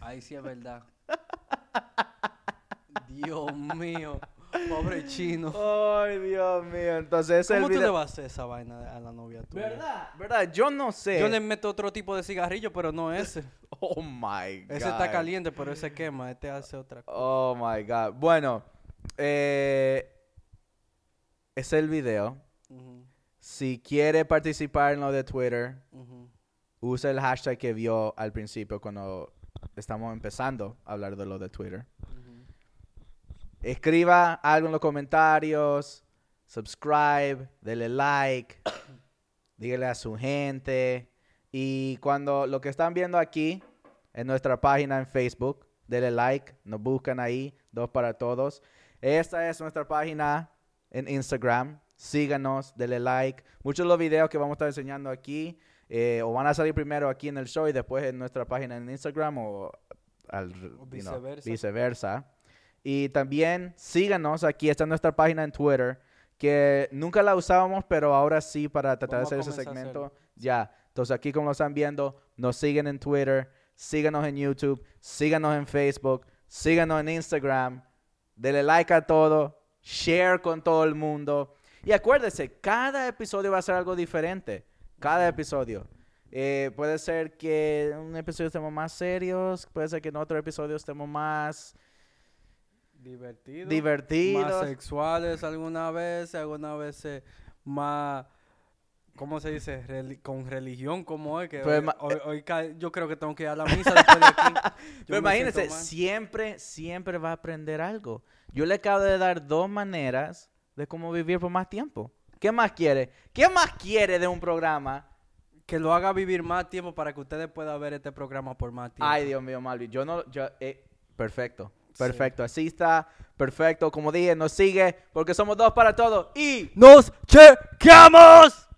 ahí 0.00 0.20
sí 0.20 0.34
es 0.34 0.42
verdad. 0.42 0.82
Dios 3.08 3.54
mío, 3.54 4.20
pobre 4.68 5.04
chino. 5.06 5.52
Ay, 5.56 6.18
Dios 6.18 6.64
mío. 6.64 6.98
Entonces 6.98 7.40
ese 7.40 7.54
es 7.54 7.58
el 7.58 7.62
¿Cómo 7.62 7.74
tú 7.74 7.80
le 7.80 7.90
vas 7.90 8.02
a 8.02 8.12
hacer 8.12 8.24
esa 8.26 8.44
vaina 8.44 8.94
a 8.94 9.00
la 9.00 9.12
novia 9.12 9.42
tuya? 9.42 9.68
¿Verdad? 9.68 10.08
¿Verdad? 10.18 10.52
Yo 10.52 10.70
no 10.70 10.92
sé. 10.92 11.20
Yo 11.20 11.28
le 11.28 11.40
meto 11.40 11.68
otro 11.68 11.92
tipo 11.92 12.16
de 12.16 12.22
cigarrillo, 12.22 12.72
pero 12.72 12.92
no 12.92 13.12
ese. 13.12 13.44
Oh 13.82 14.02
my 14.02 14.62
God. 14.62 14.76
Ese 14.76 14.88
está 14.88 15.10
caliente, 15.12 15.52
pero 15.52 15.72
ese 15.72 15.92
quema. 15.92 16.30
Este 16.30 16.50
hace 16.50 16.76
otra 16.76 17.02
cosa. 17.02 17.16
Oh 17.16 17.54
my 17.54 17.82
God. 17.84 18.14
Bueno, 18.14 18.64
eh, 19.16 20.12
ese 21.54 21.78
es 21.78 21.82
el 21.84 21.88
video. 21.88 22.36
Si 23.38 23.80
quiere 23.82 24.24
participar 24.24 24.94
en 24.94 25.00
lo 25.00 25.12
de 25.12 25.24
Twitter, 25.24 25.76
ujú. 25.92 26.28
usa 26.80 27.10
el 27.10 27.20
hashtag 27.20 27.56
que 27.56 27.72
vio 27.72 28.12
al 28.18 28.32
principio 28.32 28.80
cuando 28.80 29.32
estamos 29.76 30.12
empezando 30.12 30.76
a 30.84 30.92
hablar 30.92 31.16
de 31.16 31.26
lo 31.26 31.38
de 31.38 31.48
Twitter. 31.48 31.86
Escriba 33.62 34.34
algo 34.34 34.66
en 34.68 34.72
los 34.72 34.80
comentarios, 34.80 36.02
subscribe, 36.46 37.46
dele 37.60 37.90
like, 37.90 38.56
dígale 39.58 39.86
a 39.86 39.94
su 39.94 40.16
gente. 40.16 41.12
Y 41.52 41.98
cuando 41.98 42.46
lo 42.46 42.60
que 42.62 42.70
están 42.70 42.94
viendo 42.94 43.18
aquí 43.18 43.62
en 44.14 44.26
nuestra 44.26 44.60
página 44.60 44.98
en 44.98 45.06
Facebook, 45.06 45.66
dele 45.86 46.10
like, 46.10 46.54
nos 46.64 46.80
buscan 46.80 47.20
ahí, 47.20 47.54
dos 47.70 47.90
para 47.90 48.14
todos. 48.14 48.62
Esta 49.02 49.48
es 49.50 49.60
nuestra 49.60 49.86
página 49.86 50.50
en 50.90 51.06
Instagram. 51.06 51.80
Síganos, 51.96 52.74
dele 52.76 52.98
like. 52.98 53.44
Muchos 53.62 53.84
de 53.84 53.88
los 53.88 53.98
videos 53.98 54.30
que 54.30 54.38
vamos 54.38 54.52
a 54.52 54.54
estar 54.54 54.68
enseñando 54.68 55.10
aquí 55.10 55.58
eh, 55.90 56.22
o 56.24 56.32
van 56.32 56.46
a 56.46 56.54
salir 56.54 56.72
primero 56.72 57.10
aquí 57.10 57.28
en 57.28 57.36
el 57.36 57.46
show 57.46 57.68
y 57.68 57.72
después 57.72 58.04
en 58.04 58.18
nuestra 58.18 58.46
página 58.46 58.78
en 58.78 58.88
Instagram 58.88 59.36
o 59.36 59.70
al, 60.28 60.54
you 60.54 61.02
know, 61.02 61.20
viceversa. 61.44 62.26
Y 62.82 63.10
también 63.10 63.74
síganos, 63.76 64.44
aquí 64.44 64.70
está 64.70 64.86
nuestra 64.86 65.14
página 65.14 65.44
en 65.44 65.52
Twitter, 65.52 66.00
que 66.38 66.88
nunca 66.92 67.22
la 67.22 67.36
usábamos, 67.36 67.84
pero 67.86 68.14
ahora 68.14 68.40
sí 68.40 68.68
para 68.68 68.98
tratar 68.98 69.20
de 69.20 69.24
hacer 69.24 69.40
ese 69.40 69.52
segmento. 69.52 70.12
Ya, 70.34 70.74
entonces 70.88 71.14
aquí 71.14 71.32
como 71.32 71.46
lo 71.46 71.52
están 71.52 71.74
viendo, 71.74 72.18
nos 72.36 72.56
siguen 72.56 72.86
en 72.86 72.98
Twitter, 72.98 73.50
síganos 73.74 74.26
en 74.26 74.36
YouTube, 74.36 74.82
síganos 75.00 75.56
en 75.56 75.66
Facebook, 75.66 76.26
síganos 76.46 77.00
en 77.00 77.10
Instagram, 77.10 77.82
denle 78.34 78.62
like 78.62 78.92
a 78.92 79.02
todo, 79.02 79.58
share 79.82 80.40
con 80.40 80.62
todo 80.62 80.84
el 80.84 80.94
mundo. 80.94 81.54
Y 81.84 81.92
acuérdense, 81.92 82.60
cada 82.60 83.08
episodio 83.08 83.52
va 83.52 83.58
a 83.58 83.62
ser 83.62 83.74
algo 83.74 83.94
diferente, 83.94 84.66
cada 84.98 85.28
episodio. 85.28 85.86
Eh, 86.32 86.70
puede 86.76 86.98
ser 86.98 87.36
que 87.36 87.90
en 87.92 87.98
un 87.98 88.16
episodio 88.16 88.46
estemos 88.46 88.72
más 88.72 88.92
serios, 88.92 89.66
puede 89.72 89.88
ser 89.88 90.00
que 90.00 90.08
en 90.10 90.16
otro 90.16 90.38
episodio 90.38 90.76
estemos 90.76 91.08
más 91.08 91.74
Divertido. 93.02 93.68
divertidos. 93.68 94.42
Más 94.44 94.68
sexuales 94.68 95.42
alguna 95.44 95.90
vez, 95.90 96.34
alguna 96.34 96.74
vez 96.76 97.06
más, 97.64 98.26
¿cómo 99.16 99.40
se 99.40 99.50
dice? 99.50 99.84
Reli- 99.86 100.20
con 100.22 100.46
religión 100.46 101.04
como 101.04 101.40
es. 101.40 101.48
Que 101.48 101.60
Pues 101.60 101.78
hoy, 101.80 101.84
ma- 101.84 101.96
hoy- 102.00 102.20
hoy 102.24 102.42
ca- 102.42 102.66
yo 102.66 102.90
creo 102.92 103.08
que 103.08 103.16
tengo 103.16 103.34
que 103.34 103.44
ir 103.44 103.48
a 103.48 103.56
la 103.56 103.64
misa 103.64 103.92
después 103.94 104.18
de 104.20 104.26
aquí. 104.26 104.54
Pero 105.06 105.08
me 105.08 105.18
imagínense, 105.18 105.70
siempre, 105.70 106.58
siempre 106.58 107.18
va 107.18 107.30
a 107.30 107.34
aprender 107.34 107.80
algo. 107.80 108.22
Yo 108.52 108.66
le 108.66 108.74
acabo 108.74 109.00
de 109.00 109.18
dar 109.18 109.46
dos 109.46 109.68
maneras 109.68 110.50
de 110.76 110.86
cómo 110.86 111.12
vivir 111.12 111.38
por 111.38 111.50
más 111.50 111.68
tiempo. 111.68 112.12
¿Qué 112.38 112.50
más 112.52 112.72
quiere? 112.72 113.10
¿Qué 113.32 113.48
más 113.48 113.72
quiere 113.74 114.18
de 114.18 114.26
un 114.26 114.40
programa? 114.40 115.06
Que 115.66 115.78
lo 115.78 115.92
haga 115.94 116.12
vivir 116.12 116.42
más 116.42 116.68
tiempo 116.68 116.94
para 116.94 117.12
que 117.12 117.20
ustedes 117.20 117.48
puedan 117.48 117.80
ver 117.80 117.92
este 117.92 118.10
programa 118.10 118.56
por 118.56 118.72
más 118.72 118.92
tiempo. 118.92 119.06
Ay, 119.06 119.26
Dios 119.26 119.42
mío, 119.42 119.60
Malvin. 119.60 119.90
Yo 119.90 120.04
no, 120.04 120.28
yo, 120.30 120.48
eh, 120.58 120.82
perfecto, 121.16 121.70
perfecto. 121.98 122.42
Así 122.42 122.66
está, 122.66 123.08
perfecto. 123.36 123.90
Como 123.90 124.12
dije, 124.12 124.34
nos 124.34 124.52
sigue 124.52 124.96
porque 125.12 125.34
somos 125.34 125.56
dos 125.56 125.72
para 125.72 125.94
todo. 125.94 126.32
Y 126.34 126.70
¡Nos 126.74 127.12
chequeamos! 127.26 128.69